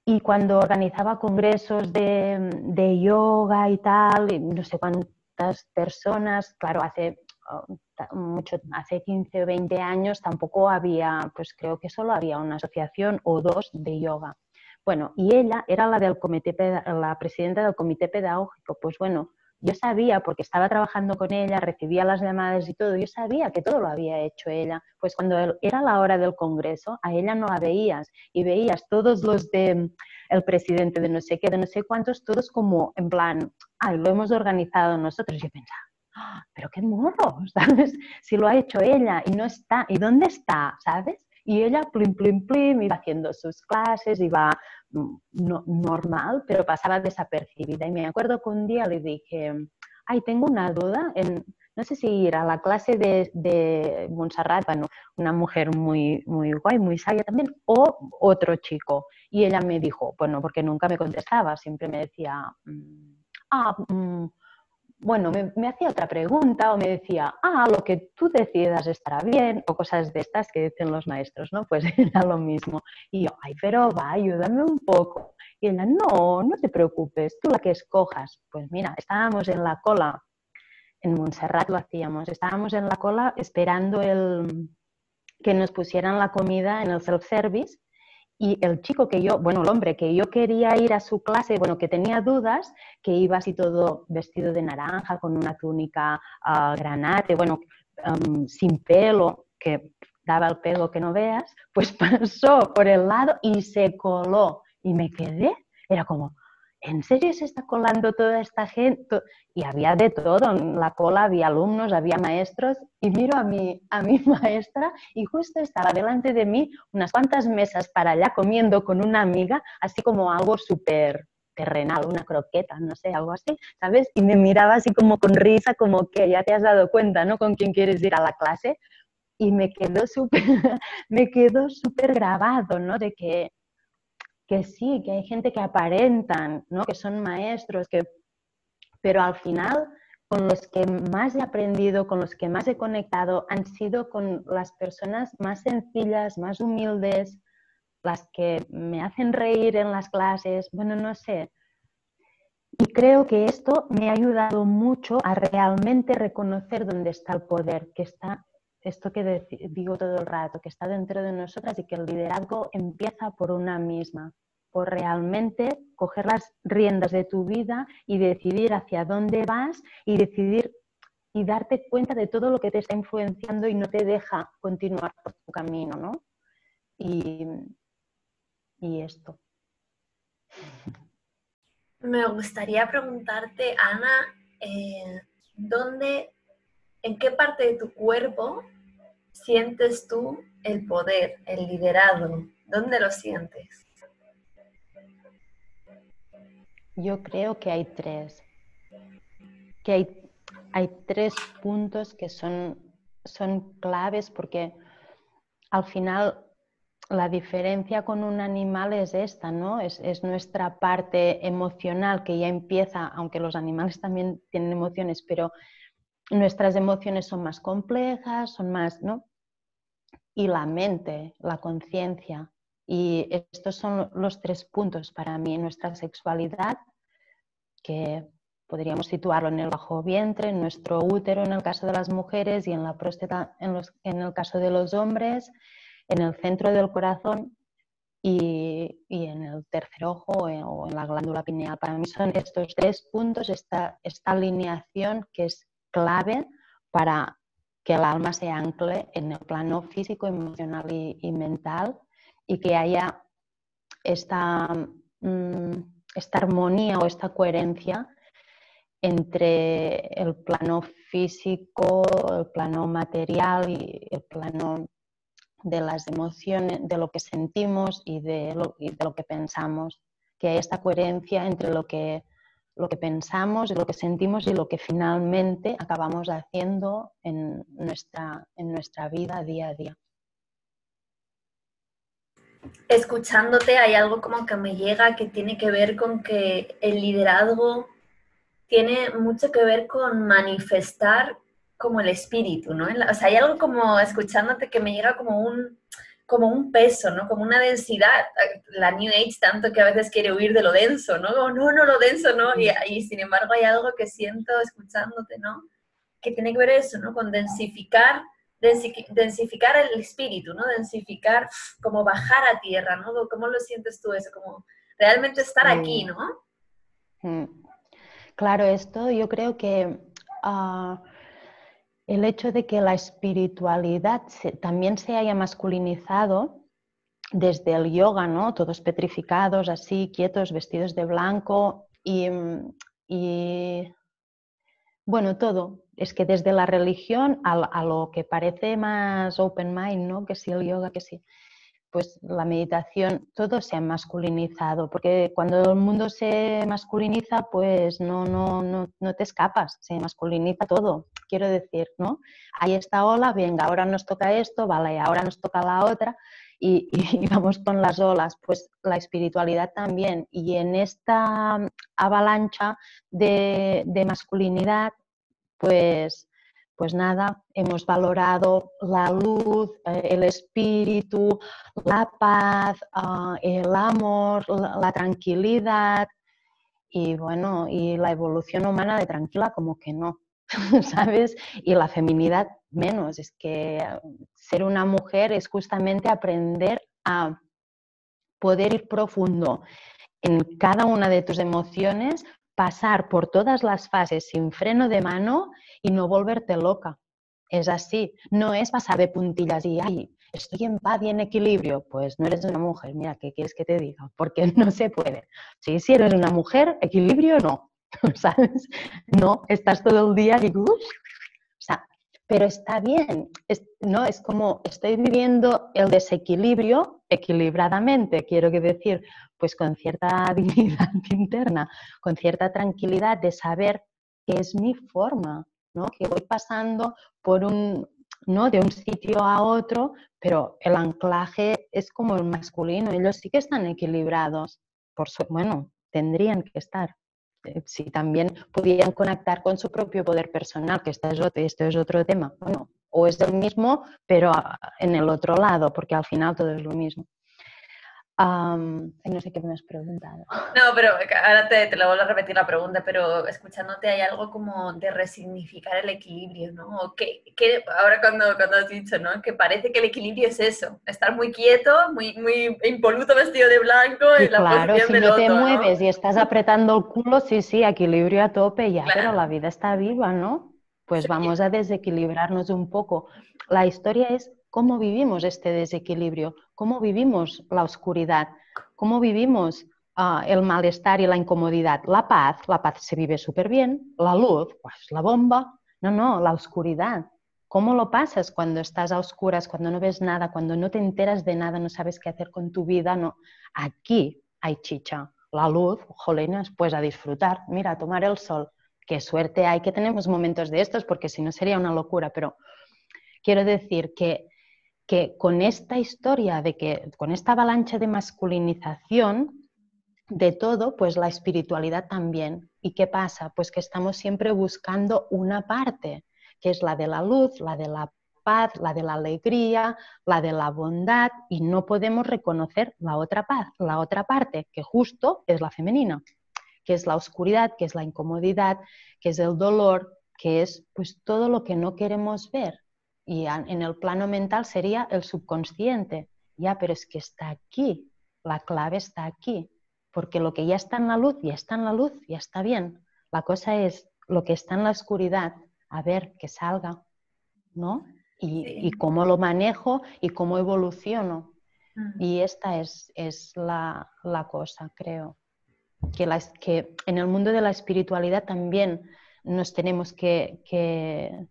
[0.09, 7.19] Y cuando organizaba congresos de, yoga y tal, no sé cuántas personas, claro, hace
[7.51, 7.77] oh,
[8.15, 13.19] mucho, hace 15 o 20 años tampoco había, pues creo que solo había una asociación
[13.25, 14.37] o dos de yoga.
[14.85, 18.77] Bueno, y ella era la del comité, la presidenta del comité pedagógico.
[18.81, 23.07] Pues bueno, yo sabía, porque estaba trabajando con ella, recibía las llamadas y todo, yo
[23.07, 24.83] sabía que todo lo había hecho ella.
[24.99, 29.23] Pues cuando era la hora del congreso, a ella no la veías y veías todos
[29.23, 29.89] los de
[30.29, 33.97] el presidente de no sé qué, de no sé cuántos, todos como en plan, ay,
[33.97, 35.41] lo hemos organizado nosotros.
[35.41, 35.79] Yo pensaba,
[36.15, 37.93] ah, pero qué morro, ¿sabes?
[38.21, 40.77] Si lo ha hecho ella y no está, ¿y dónde está?
[40.83, 41.26] ¿Sabes?
[41.47, 44.51] Y ella, plim, plim, plim, iba haciendo sus clases, iba
[44.91, 45.15] mm,
[45.65, 47.87] normal, pero pasaba desapercibida.
[47.87, 49.53] Y me acuerdo que un día le dije,
[50.07, 54.65] ay, tengo una duda, en, no sé si ir a la clase de, de Montserrat,
[54.65, 59.05] bueno, una mujer muy, muy guay, muy sabia también, o otro chico.
[59.29, 63.13] Y ella me dijo, bueno, porque nunca me contestaba, siempre me decía, mm,
[63.51, 64.25] ah, mm,
[64.99, 69.63] bueno, me, hacía otra pregunta o me decía, ah, lo que tú decidas estará bien,
[69.67, 71.65] o cosas de estas que dicen los maestros, ¿no?
[71.69, 72.81] Pues era lo mismo.
[73.11, 75.35] Y yo, ay, pero va, ayúdame un poco.
[75.59, 78.39] Y ella, no, no te preocupes, tú la que escojas.
[78.51, 80.23] Pues mira, estábamos en la cola,
[81.01, 84.69] en Montserrat lo hacíamos, estábamos en la cola esperando el,
[85.43, 87.77] que nos pusieran la comida en el self-service
[88.39, 91.57] y el chico que yo, bueno, el hombre que yo quería ir a su clase,
[91.57, 96.77] bueno, que tenía dudas, que iba así todo vestido de naranja, con una túnica uh,
[96.77, 97.59] granate, bueno,
[98.05, 99.89] um, sin pelo, que
[100.25, 104.61] daba el pelo que no veas, pues pasó por el lado y se coló.
[104.83, 105.55] Y me quedé,
[105.89, 106.35] era como,
[106.87, 109.21] ¿en serio se está colando toda esta gente?
[109.53, 113.81] Y había de todo, en la cola había alumnos, había maestros, y miro a mi,
[113.89, 118.83] a mi maestra y justo estaba delante de mí unas cuantas mesas para allá comiendo
[118.83, 124.07] con una amiga, así como algo súper terrenal, una croqueta, no sé, algo así, ¿sabes?
[124.13, 127.37] Y me miraba así como con risa, como que ya te has dado cuenta, ¿no?
[127.37, 128.77] Con quién quieres ir a la clase.
[129.39, 130.41] Y me quedó súper,
[131.33, 132.97] quedó súper grabado, ¿no?
[132.97, 133.51] De que
[134.47, 136.83] que sí, que hay gente que aparentan, ¿no?
[136.83, 138.03] que son maestros, que...
[139.01, 139.87] pero al final
[140.27, 144.43] con los que más he aprendido, con los que más he conectado, han sido con
[144.45, 147.39] las personas más sencillas, más humildes,
[148.03, 151.51] las que me hacen reír en las clases, bueno, no sé.
[152.71, 157.91] Y creo que esto me ha ayudado mucho a realmente reconocer dónde está el poder,
[157.95, 158.45] que está
[158.87, 162.69] esto que digo todo el rato, que está dentro de nosotras y que el liderazgo
[162.71, 164.33] empieza por una misma,
[164.71, 170.71] por realmente coger las riendas de tu vida y decidir hacia dónde vas y decidir
[171.33, 175.13] y darte cuenta de todo lo que te está influenciando y no te deja continuar
[175.23, 176.23] por tu camino, ¿no?
[176.97, 177.45] Y,
[178.79, 179.39] esto.
[181.99, 185.21] Me gustaría preguntarte, Ana, eh,
[185.55, 186.31] ¿dónde,
[187.01, 188.63] en qué parte de tu cuerpo
[189.45, 192.45] sientes tú el poder, el liderazgo?
[192.65, 193.85] ¿Dónde lo sientes?
[196.95, 198.41] Yo creo que hay tres.
[199.83, 200.31] Que hay,
[200.73, 202.77] hay tres puntos que son,
[203.23, 204.73] son claves porque
[205.69, 206.43] al final
[207.09, 209.79] la diferencia con un animal es esta, ¿no?
[209.79, 215.51] Es, es, nuestra parte emocional que ya empieza, aunque los animales también tienen emociones, pero
[216.29, 219.25] nuestras emociones son más complejas, son más, ¿no?
[220.33, 222.51] Y la mente, la conciencia.
[222.85, 226.77] Y estos son los tres puntos para mí, nuestra sexualidad,
[227.83, 228.27] que
[228.67, 232.67] podríamos situarlo en el bajo vientre, en nuestro útero en el caso de las mujeres
[232.67, 235.51] y en la próstata en, en el caso de los hombres,
[236.07, 237.57] en el centro del corazón
[238.21, 241.77] y, en el tercer ojo o en la glándula pineal.
[241.77, 245.66] Para mí son estos tres puntos, esta, esta alineación que es
[245.97, 246.47] clave
[246.91, 247.39] para
[247.83, 251.97] que el alma se ancle en el plano físico, emocional y, mental
[252.45, 253.23] y que haya
[254.03, 254.67] esta,
[255.21, 255.71] mm,
[256.13, 258.07] esta armonía o esta coherencia
[259.01, 262.03] entre el plano físico,
[262.37, 264.87] el plano material y el plano
[265.63, 269.99] de las emociones, de lo que sentimos y de lo, de lo que pensamos,
[270.39, 272.23] que hay esta coherencia entre lo que,
[272.77, 278.47] lo que pensamos y lo que sentimos y lo que finalmente acabamos haciendo en nuestra,
[278.55, 279.97] en nuestra vida día a día.
[282.87, 287.87] Escuchándote hay algo como que me llega que tiene que ver con que el liderazgo
[288.67, 291.37] tiene mucho que ver con manifestar
[291.77, 292.85] como el espíritu, ¿no?
[292.85, 295.79] O sea, hay algo como escuchándote que me llega como un,
[296.27, 297.27] como un peso, ¿no?
[297.27, 298.25] Como una densidad.
[298.67, 301.29] La New Age tanto que a veces quiere huir de lo denso, ¿no?
[301.49, 302.53] no, no, lo denso, ¿no?
[302.59, 305.63] Y, y, sin embargo hay algo que siento escuchándote, ¿no?
[306.21, 307.13] Que tiene que ver eso, ¿no?
[307.13, 308.21] Con densificar,
[308.59, 310.65] densificar el espíritu, ¿no?
[310.65, 311.49] Densificar,
[311.81, 313.13] como bajar a tierra, ¿no?
[313.29, 314.29] ¿Cómo lo sientes tú eso?
[314.33, 314.65] Como
[314.99, 316.17] realmente estar aquí, ¿no?
[317.21, 317.63] Mm.
[318.35, 319.97] Claro, esto yo creo que
[320.43, 321.01] ah,
[322.07, 324.23] el hecho de que la espiritualidad
[324.61, 326.63] también se haya masculinizado
[327.31, 328.53] desde el yoga, ¿no?
[328.53, 332.29] Todos petrificados, así, quietos, vestidos de blanco y,
[333.07, 333.93] y
[335.05, 335.83] bueno, todo.
[335.97, 340.25] Es que desde la religión a, a, lo que parece más open mind, ¿no?
[340.25, 341.21] Que sí el yoga, que sí
[341.89, 348.25] pues la meditación, todo se ha masculinizado, porque cuando el mundo se masculiniza, pues no,
[348.25, 352.19] no, no, no te escapas, se masculiniza todo, quiero decir, ¿no?
[352.59, 356.17] Hay esta ola, venga, ahora nos toca esto, vale, ahora nos toca la otra,
[356.59, 356.89] y,
[357.29, 360.27] vamos con las olas, pues la espiritualidad también.
[360.31, 361.59] Y en esta
[361.95, 362.77] avalancha
[363.11, 364.93] de, de masculinidad,
[365.57, 366.27] pues
[366.77, 371.39] pues nada, hemos valorado la luz, eh, el espíritu,
[371.87, 376.07] la paz, ah, el amor, la, tranquilidad
[376.89, 380.19] y bueno, y la evolución humana de tranquila como que no,
[380.81, 381.37] ¿sabes?
[381.55, 383.81] Y la feminidad menos, es que
[384.33, 387.39] ser una mujer es justamente aprender a
[388.39, 389.63] poder ir profundo
[390.21, 395.51] en cada una de tus emociones, pasar por todas las fases sin freno de mano
[395.81, 396.99] y no volverte loca.
[397.49, 401.85] Es así, no es pasar de puntillas y, ay, estoy en paz y en equilibrio.
[401.89, 404.09] Pues no eres una mujer, mira, ¿qué quieres que te diga?
[404.15, 405.27] Porque no se puede.
[405.59, 407.71] Sí, si eres una mujer, equilibrio no,
[408.15, 408.67] ¿sabes?
[409.07, 410.65] No, estás todo el día y, o
[411.57, 411.85] sea,
[412.27, 413.29] pero está bien,
[413.81, 414.05] ¿no?
[414.05, 419.01] Es como estoy viviendo el desequilibrio equilibradamente, quiero decir,
[419.37, 421.69] pues con cierta dignidad interna,
[422.01, 423.83] con cierta tranquilidad de saber
[424.25, 425.45] que es mi forma,
[425.97, 427.87] que voy pasando por un,
[428.25, 428.49] ¿no?
[428.49, 433.37] de un sitio a otro, pero el anclaje es como el masculino, ellos sí que
[433.37, 434.59] están equilibrados,
[434.95, 436.95] por bueno, tendrían que estar.
[437.45, 441.75] Eh, si también pudieran conectar con su propio poder personal, que este es otro, es
[441.75, 444.31] otro tema, bueno, o es el mismo, pero
[444.79, 447.05] en el otro lado, porque al final todo es lo mismo
[448.25, 450.25] no sé qué me has preguntado.
[450.55, 450.89] No, pero
[451.23, 454.89] ahora te, te lo vuelvo a repetir la pregunta, pero escuchándote hay algo como de
[454.89, 456.95] resignificar el equilibrio, ¿no?
[456.95, 459.21] Que, que ahora cuando, cuando has dicho, ¿no?
[459.21, 463.59] Que parece que el equilibrio es eso, estar muy quieto, muy, muy impoluto vestido de
[463.59, 464.05] blanco.
[464.19, 468.23] Y la claro, si no te mueves y estás apretando el culo, sí, sí, equilibrio
[468.23, 470.53] a tope ya, pero la vida está viva, ¿no?
[470.85, 473.09] Pues vamos a desequilibrarnos un poco.
[473.49, 478.29] La historia es cómo vivimos este desequilibrio, cómo vivimos la oscuridad,
[478.75, 481.81] cómo vivimos ah, el malestar y la incomodidad.
[481.85, 486.19] La paz, la paz se vive súper bien, la luz, pues la bomba, no, no,
[486.19, 487.05] la oscuridad.
[487.47, 491.23] ¿Cómo lo pasas cuando estás a oscuras, cuando no ves nada, cuando no te enteras
[491.23, 492.95] de nada, no sabes qué hacer con tu vida?
[492.95, 493.15] No,
[493.53, 495.13] aquí hay chicha.
[495.31, 498.49] La luz, jolines, pues a disfrutar, mira, a tomar el sol.
[498.85, 502.35] Qué suerte hay que tenemos momentos de estos, porque si no sería una locura, pero
[503.23, 504.27] quiero decir que
[504.87, 509.49] que con esta historia de que, con esta avalancha de masculinización
[510.09, 512.49] de todo, pues la espiritualidad también.
[512.61, 513.33] ¿Y qué pasa?
[513.35, 516.05] Pues que estamos siempre buscando una parte,
[516.39, 517.91] que es la de la luz, la de la
[518.23, 523.23] paz, la de la alegría, la de la bondad, y no podemos reconocer la otra
[523.23, 526.01] paz, la otra parte, que justo es la femenina,
[526.63, 528.57] que es la oscuridad, que es la incomodidad,
[529.01, 532.61] que es el dolor, que es pues todo lo que no queremos ver
[533.07, 536.09] y en el plano mental sería el subconsciente.
[536.35, 537.89] Ya, pero es que está aquí,
[538.21, 539.49] la clave está aquí,
[539.93, 542.41] porque lo que ya está en la luz, ya está en la luz, ya está
[542.43, 542.83] bien.
[543.11, 545.35] La cosa es lo que está en la oscuridad,
[545.69, 546.83] a ver que salga,
[547.55, 547.85] ¿no?
[548.19, 551.31] Y, cómo lo manejo y cómo evoluciono.
[551.99, 555.17] Y esta es, es la, la, cosa, creo.
[555.95, 558.81] Que, la, que en el mundo de la espiritualidad también
[559.23, 561.27] nos tenemos que, que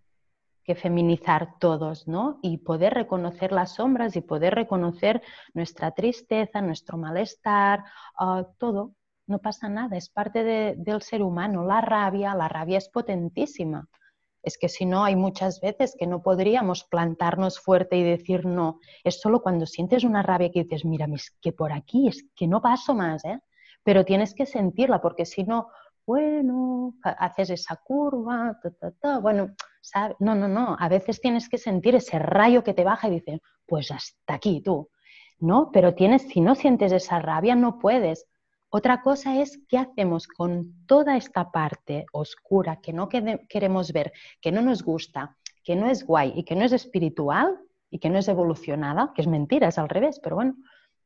[0.67, 2.41] que feminizar todos, ¿no?
[2.43, 5.23] Y poder reconocer las sombras y poder reconocer
[5.55, 7.85] nuestra tristeza, nuestro malestar,
[8.19, 8.93] ah, todo.
[9.29, 10.45] No pasa nada, es parte
[10.77, 11.65] del ser humano.
[11.65, 13.89] La rabia, la rabia es potentísima.
[14.43, 18.79] Es que si no, hay muchas veces que no podríamos plantarnos fuerte y decir no.
[19.03, 22.47] Es solo cuando sientes una rabia que dices, mira, es que por aquí, es que
[22.47, 23.41] no paso más, ¿eh?
[23.83, 25.69] Pero tienes que sentirla, porque si no,
[26.07, 28.61] bueno, haces esa curva,
[29.21, 29.55] bueno,
[30.19, 33.41] no, no, no, a veces tienes que sentir ese rayo que te baja y dices,
[33.67, 34.91] pues hasta aquí tú,
[35.39, 35.71] ¿no?
[35.73, 38.27] Pero tienes, si no sientes esa rabia, no puedes.
[38.69, 44.53] Otra cosa es qué hacemos con toda esta parte oscura que no queremos ver, que
[44.53, 47.59] no nos gusta, que no es guay y que no es espiritual
[47.91, 50.57] y que no es evolucionada, que es mentira, es al revés, pero bueno,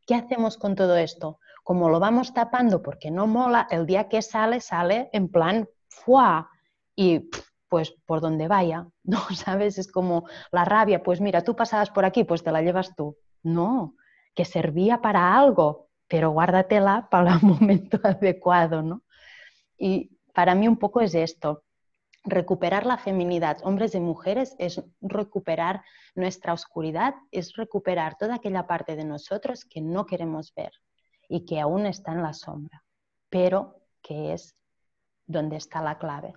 [0.07, 1.39] ¿qué hacemos con todo esto?
[1.63, 6.51] Como lo vamos tapando porque no mola, el día que sale, sale en plan, ¡fua!
[6.97, 7.31] Y
[7.71, 9.21] pues por donde vaya, ¿no?
[9.35, 9.79] ¿Sabes?
[9.79, 13.17] Es como la rabia, pues mira, tú pasabas por aquí, pues te la llevas tú.
[13.43, 13.95] No,
[14.35, 19.03] que servía para algo, pero guárdatela para el momento adecuado, ¿no?
[19.79, 21.65] Y para mí un poco es esto,
[22.25, 25.83] recuperar la feminidad, hombres y mujeres, es recuperar
[26.15, 30.73] nuestra oscuridad, es recuperar toda aquella parte de nosotros que no queremos ver
[31.29, 32.85] y que aún está en la sombra,
[33.31, 34.55] pero que es
[35.27, 36.35] donde está la clave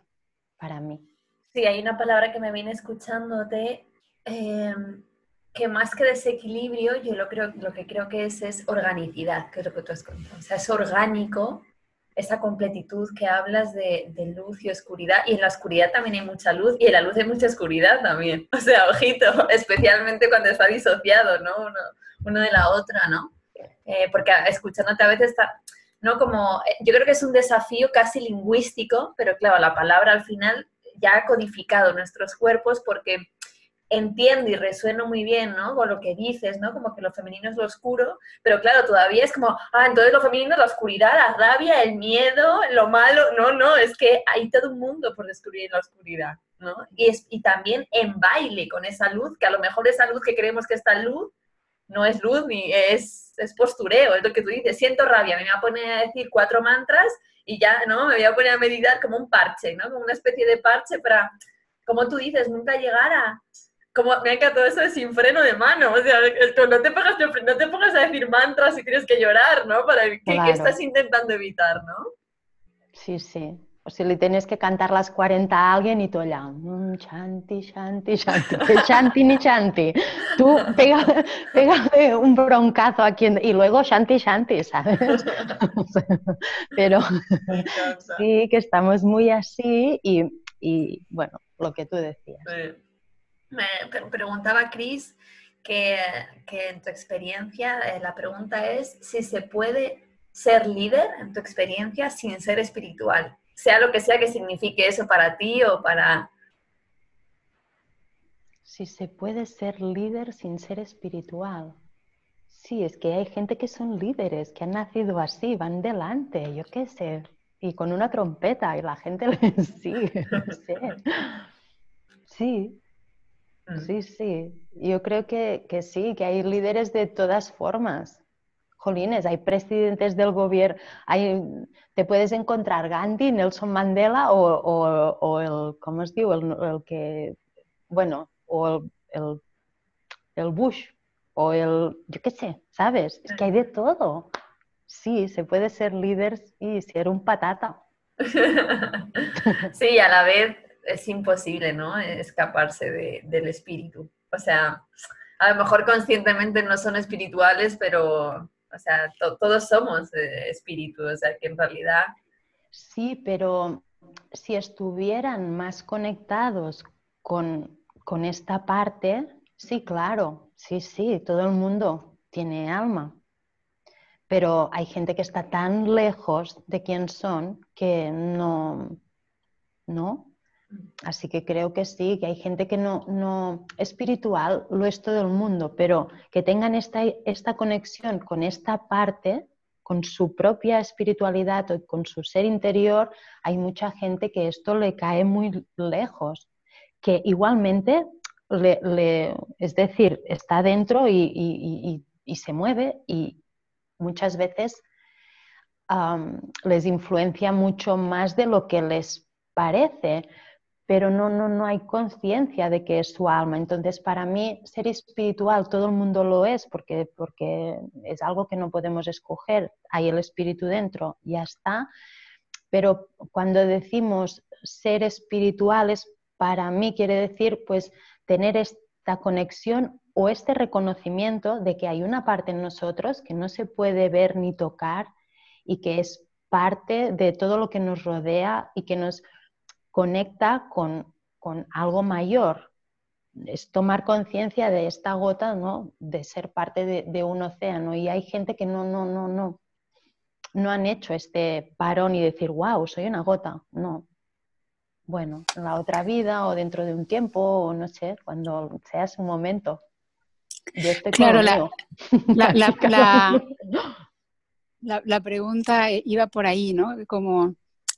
[0.57, 1.12] para mí.
[1.53, 3.85] Sí, hay una palabra que me viene escuchándote,
[4.25, 4.75] eh,
[5.53, 9.59] que más que desequilibrio, yo lo, creo, lo que creo que es es organicidad, que
[9.59, 10.35] es lo que tú has contado.
[10.39, 11.63] O sea, es orgánico
[12.15, 16.53] esa completitud que hablas de, luz y oscuridad, y en la oscuridad también hay mucha
[16.53, 18.47] luz, y en la luz hay mucha oscuridad también.
[18.53, 21.51] O sea, ojito, especialmente cuando está disociado, ¿no?
[22.25, 23.31] Uno, de la otra, ¿no?
[23.85, 25.61] Eh, porque escuchándote a veces está,
[26.01, 26.17] ¿no?
[26.17, 30.23] Como, eh, yo creo que es un desafío casi lingüístico, pero claro, la palabra al
[30.23, 30.67] final
[31.03, 33.27] ya codificado nuestros cuerpos porque
[33.89, 35.75] entiendo y resueno muy bien, ¿no?
[35.75, 36.73] Con lo que dices, ¿no?
[36.73, 40.21] Como que lo femenino es lo oscuro, pero claro, todavía es como, ah, entonces lo
[40.21, 43.21] femenino es la oscuridad, la rabia, el miedo, lo malo.
[43.37, 46.75] No, no, es que hay todo un mundo por descubrir la oscuridad, ¿no?
[46.95, 50.21] Y, es, y también en baile con esa luz, que a lo mejor esa luz
[50.21, 51.31] que creemos que está luz,
[51.87, 55.43] no es luz ni es, es postureo, es lo que tú dices, siento rabia, me
[55.43, 57.11] voy a poner a decir cuatro mantras
[57.45, 58.07] y ya, ¿no?
[58.07, 59.89] Me voy a poner a meditar como un parche, ¿no?
[59.89, 61.31] Como una especie de parche para,
[61.85, 63.41] como tú dices, nunca llegar a...
[63.93, 66.19] Como, me que todo eso es sin freno de mano, o sea,
[66.67, 69.85] no te, pongas, no te pongas a decir mantras y tienes que llorar, ¿no?
[69.85, 71.93] Para ¿qué, ¿qué estás intentando evitar, no?
[72.91, 73.55] Sí, sí.
[73.85, 77.61] O si le tienes que cantar las 40 a alguien y tú allá, mm, chanti,
[77.61, 79.93] chanti, chanti, chanti ni chanti.
[80.37, 84.99] Tú pégale, un broncazo aquí y luego chanti, chanti, ¿sabes?
[86.77, 87.01] Pero
[88.17, 92.39] sí que estamos muy así y, bueno, lo que tú decías.
[93.49, 93.65] Me
[94.09, 95.13] preguntaba Cris
[95.61, 95.97] que,
[96.47, 101.41] que, en tu experiencia, eh, la pregunta es si se puede ser líder en tu
[101.41, 106.29] experiencia sin ser espiritual sea lo que sea que signifique eso para ti o para...
[108.63, 111.75] Si se puede ser líder sin ser espiritual.
[112.47, 116.63] Sí, es que hay gente que son líderes, que han nacido así, van delante, yo
[116.63, 117.23] qué sé,
[117.59, 120.25] y con una trompeta y la gente les sigue,
[122.25, 122.81] Sí,
[123.67, 123.79] mm.
[123.79, 124.53] sí, sí.
[124.71, 128.22] Yo creo que, que sí, que hay líderes de todas formas
[128.83, 131.41] jolines, hay presidentes del gobierno, hay,
[131.95, 136.33] te puedes encontrar Gandhi, Nelson Mandela o, el, ¿cómo es digo?
[136.33, 137.35] El, que,
[137.87, 139.41] bueno, o el,
[140.35, 140.85] el, Bush
[141.33, 143.21] o el, yo qué sé, ¿sabes?
[143.23, 144.29] Es que hay de todo.
[144.85, 147.81] Sí, se puede ser líder y ser un patata.
[149.73, 151.97] sí, a la vez es imposible, ¿no?
[151.97, 152.91] Escaparse
[153.23, 154.11] del espíritu.
[154.31, 154.83] O sea,
[155.39, 161.17] a lo mejor conscientemente no son espirituales, pero, o sea, todos somos eh, espíritus, o
[161.17, 162.05] sea, que en realidad...
[162.71, 163.83] Sí, pero
[164.31, 166.83] si estuvieran más conectados
[167.21, 173.15] con, con esta parte, sí, claro, sí, sí, todo el mundo tiene alma.
[174.27, 178.97] Pero hay gente que está tan lejos de quién son que no,
[179.85, 180.32] ¿no?
[181.03, 185.21] Así que creo que sí, que hay gente que no, no espiritual, lo es todo
[185.21, 189.47] el mundo, pero que tengan esta, esta conexión con esta parte,
[189.83, 193.11] con su propia espiritualidad o con su ser interior,
[193.43, 196.49] hay mucha gente que esto le cae muy lejos,
[197.01, 198.05] que igualmente,
[198.49, 202.05] le, es decir, está dentro y,
[202.35, 203.43] se mueve y
[203.99, 204.81] muchas veces
[206.63, 210.23] les influencia mucho más de lo que les parece
[210.85, 213.57] pero no, no, no hay conciencia de que es su alma.
[213.57, 218.57] Entonces, para mí, ser espiritual, todo el mundo lo es, porque, porque es algo que
[218.57, 219.71] no podemos escoger.
[219.89, 221.89] Hay el espíritu dentro, ya está.
[222.69, 227.91] Pero cuando decimos ser espirituales, para mí quiere decir, pues,
[228.25, 233.47] tener esta conexión o este reconocimiento de que hay una parte en nosotros que no
[233.47, 235.07] se puede ver ni tocar
[235.63, 239.23] y que es parte de todo lo que nos rodea y que nos
[239.93, 241.13] conecta con,
[241.71, 242.71] algo mayor.
[243.45, 245.91] Es tomar conciencia de esta gota, ¿no?
[245.99, 247.93] De ser parte de, un océano.
[247.93, 249.61] Y hay gente que no, no, no, no,
[250.53, 253.63] no han hecho este parón y decir, wow, soy una gota.
[253.71, 254.07] No.
[255.05, 259.07] Bueno, en la otra vida o dentro de un tiempo, o no sé, cuando sea
[259.07, 259.81] su momento.
[261.11, 261.69] claro, la,
[264.81, 266.95] la, la, pregunta iba por ahí, ¿no?
[267.05, 267.53] Como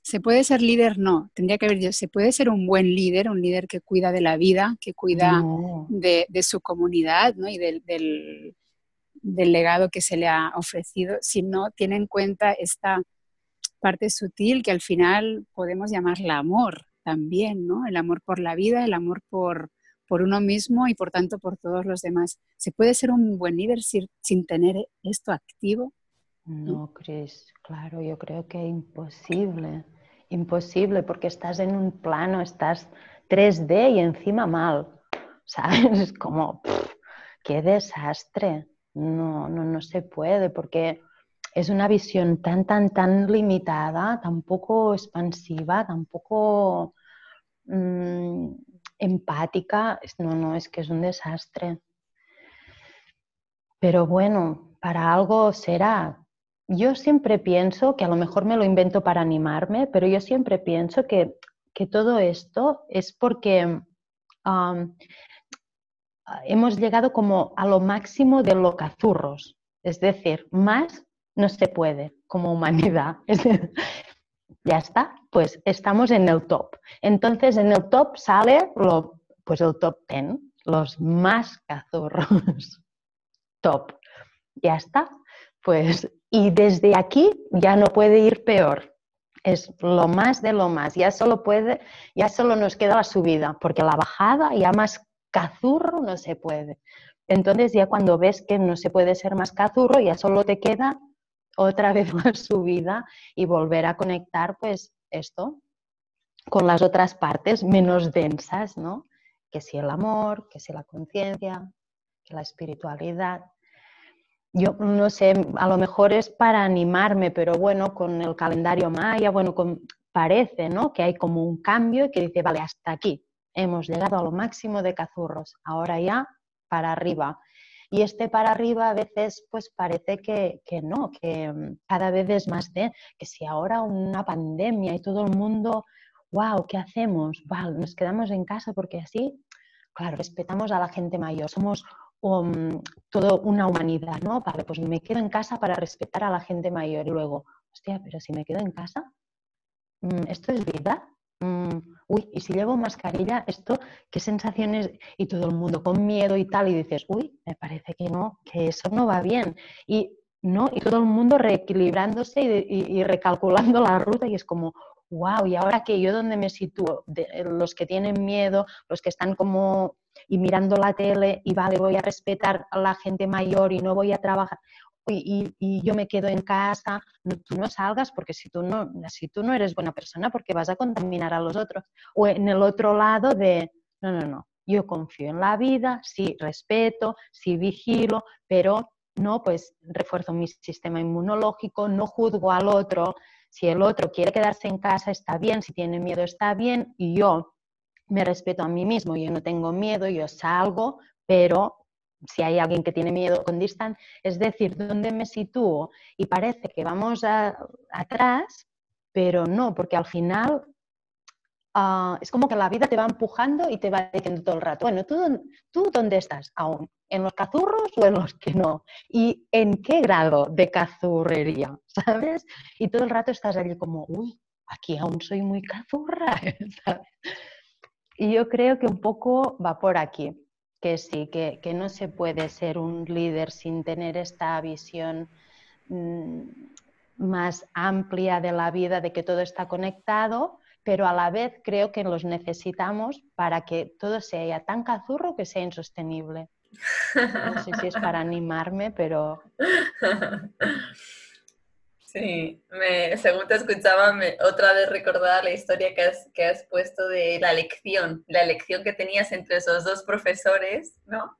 [0.05, 0.99] ¿Se puede ser líder?
[0.99, 4.21] No, tendría que haber, ¿se puede ser un buen líder, un líder que cuida de
[4.21, 5.43] la vida, que cuida
[5.89, 7.47] de, su comunidad ¿no?
[7.47, 8.53] y del, del,
[9.23, 13.01] legado que se le ha ofrecido, si no tiene en cuenta esta
[13.79, 17.87] parte sutil que al final podemos llamarla amor también, ¿no?
[17.87, 19.71] El amor por la vida, el amor por,
[20.07, 22.37] por uno mismo y por tanto por todos los demás.
[22.57, 25.93] ¿Se puede ser un buen líder sin, sin tener esto activo?
[26.45, 29.83] No, Cris, claro, yo creo que es imposible
[30.29, 32.89] imposible porque estás en un plano, estás
[33.29, 34.87] 3D y encima mal,
[35.45, 35.99] ¿sabes?
[35.99, 36.61] Es como,
[37.43, 38.67] qué desastre.
[38.93, 41.01] No, no, no se puede porque
[41.53, 46.95] es una visión tan, tan, tan limitada, tan poco expansiva, tan poco
[47.65, 48.51] mm,
[48.99, 49.99] empática.
[50.17, 51.79] No, no, es que es un desastre.
[53.79, 56.24] Pero bueno, para algo será.
[56.67, 60.57] Yo siempre pienso que a lo mejor me lo invento para animarme, pero yo siempre
[60.57, 61.35] pienso que,
[61.91, 63.81] todo esto es porque
[66.45, 69.57] hemos llegado como a lo máximo de lo cazurros.
[69.83, 71.05] Es decir, más
[71.35, 73.17] no se puede como humanidad.
[74.63, 76.77] ya está, pues estamos en el top.
[77.01, 82.25] Entonces en el top sale lo, pues el top 10, los más cazurros.
[83.61, 83.93] top.
[84.55, 85.09] Ya está.
[85.61, 88.95] Pues y desde aquí ya no puede ir peor.
[89.43, 90.95] Es lo más de lo más.
[90.95, 91.79] Ya solo puede,
[92.15, 96.79] ya solo nos queda la subida, porque la bajada ya más cazurro no se puede.
[97.27, 100.99] Entonces ya cuando ves que no se puede ser más cazurro, ya solo te queda
[101.57, 103.05] otra vez la subida
[103.35, 105.61] y volver a conectar pues esto
[106.49, 109.07] con las otras partes menos densas, ¿no?
[109.51, 111.71] Que si el amor, que si la conciencia,
[112.23, 113.41] que la espiritualidad
[114.57, 119.29] yo no sé, a lo mejor es para animarme, pero bueno, con el calendario maya,
[119.29, 119.53] bueno,
[120.13, 120.93] parece, ¿no?
[120.93, 124.81] Que hay como un cambio que dice, vale, hasta aquí, hemos llegado a lo máximo
[124.81, 126.29] de cazurros, ahora ya
[126.69, 127.37] para arriba.
[127.91, 132.29] Y este para arriba a veces pues parece que, que no, que mm, cada vez
[132.29, 135.83] es más de que si ahora una pandemia y todo el mundo,
[136.31, 137.43] wow, ¿qué hacemos?
[137.45, 139.43] Vale, nos quedamos en casa porque así,
[139.93, 141.83] claro, respetamos a la gente mayor, somos
[142.43, 144.41] mm, toda una humanidad, ¿no?
[144.41, 148.01] Vale, pues me quedo en casa para respetar a la gente mayor y luego, hostia,
[148.03, 149.11] pero si me quedo en casa,
[150.01, 151.07] mm, ¿esto es vida?
[151.39, 153.77] Mm, uy, y si llevo mascarilla, esto,
[154.09, 157.93] qué sensaciones, y todo el mundo con miedo y tal, y dices, uy, me parece
[157.93, 159.55] que no, que eso no va bien.
[159.85, 164.73] Y no, y todo el mundo reequilibrándose y, recalculando la ruta, y es como,
[165.09, 165.99] wow, ¿y ahora qué?
[165.99, 167.03] ¿Yo dónde me sitúo?
[167.07, 169.97] De, los que tienen miedo, los que están como
[170.27, 173.95] y mirando la tele y vale, voy a respetar a la gente mayor y no
[173.95, 174.59] voy a trabajar
[175.07, 179.27] y, yo me quedo en casa, no, tú no salgas porque si tú no, si
[179.27, 181.83] tú no eres buena persona porque vas a contaminar a los otros.
[182.15, 183.71] O en el otro lado de,
[184.01, 189.75] no, no, no, yo confío en la vida, sí respeto, sí vigilo, pero no, pues
[189.81, 193.15] refuerzo mi sistema inmunológico, no juzgo al otro.
[193.49, 197.15] Si el otro quiere quedarse en casa, está bien, si tiene miedo, está bien, y
[197.17, 197.54] yo
[198.07, 201.85] me respeto a mí mismo, yo no tengo miedo, yo salgo, pero
[202.27, 205.91] si hay alguien que tiene miedo con distancia, es decir, ¿dónde me sitúo?
[206.17, 207.23] Y parece que vamos
[207.91, 208.67] atrás,
[209.11, 210.65] pero no, porque al final
[211.73, 214.61] ah, es como que la vida te va empujando y te va diciendo todo el
[214.61, 215.41] rato, bueno, ¿tú,
[215.71, 216.89] ¿tú dónde estás aún?
[217.09, 218.83] ¿En los cazurros o en los que no?
[219.09, 221.77] ¿Y en qué grado de cazurrería?
[221.87, 222.45] ¿Sabes?
[222.79, 226.35] Y todo el rato estás allí como, uy, aquí aún soy muy cazurra.
[228.17, 230.45] Y yo creo que un poco va por aquí
[230.85, 235.29] que sí, que, no se puede ser un líder sin tener esta visión
[235.87, 236.41] mm,
[237.17, 241.91] más amplia de la vida, de que todo está conectado, pero a la vez creo
[241.91, 246.49] que los necesitamos para que todo sea tan cazurro que sea insostenible.
[247.15, 249.41] No sé si es para animarme, pero...
[252.15, 256.63] Sí, me, según te escuchaba, me, otra vez recordaba la historia que has, que has
[256.67, 261.37] puesto de la lección, la lección que tenías entre esos dos profesores, ¿no?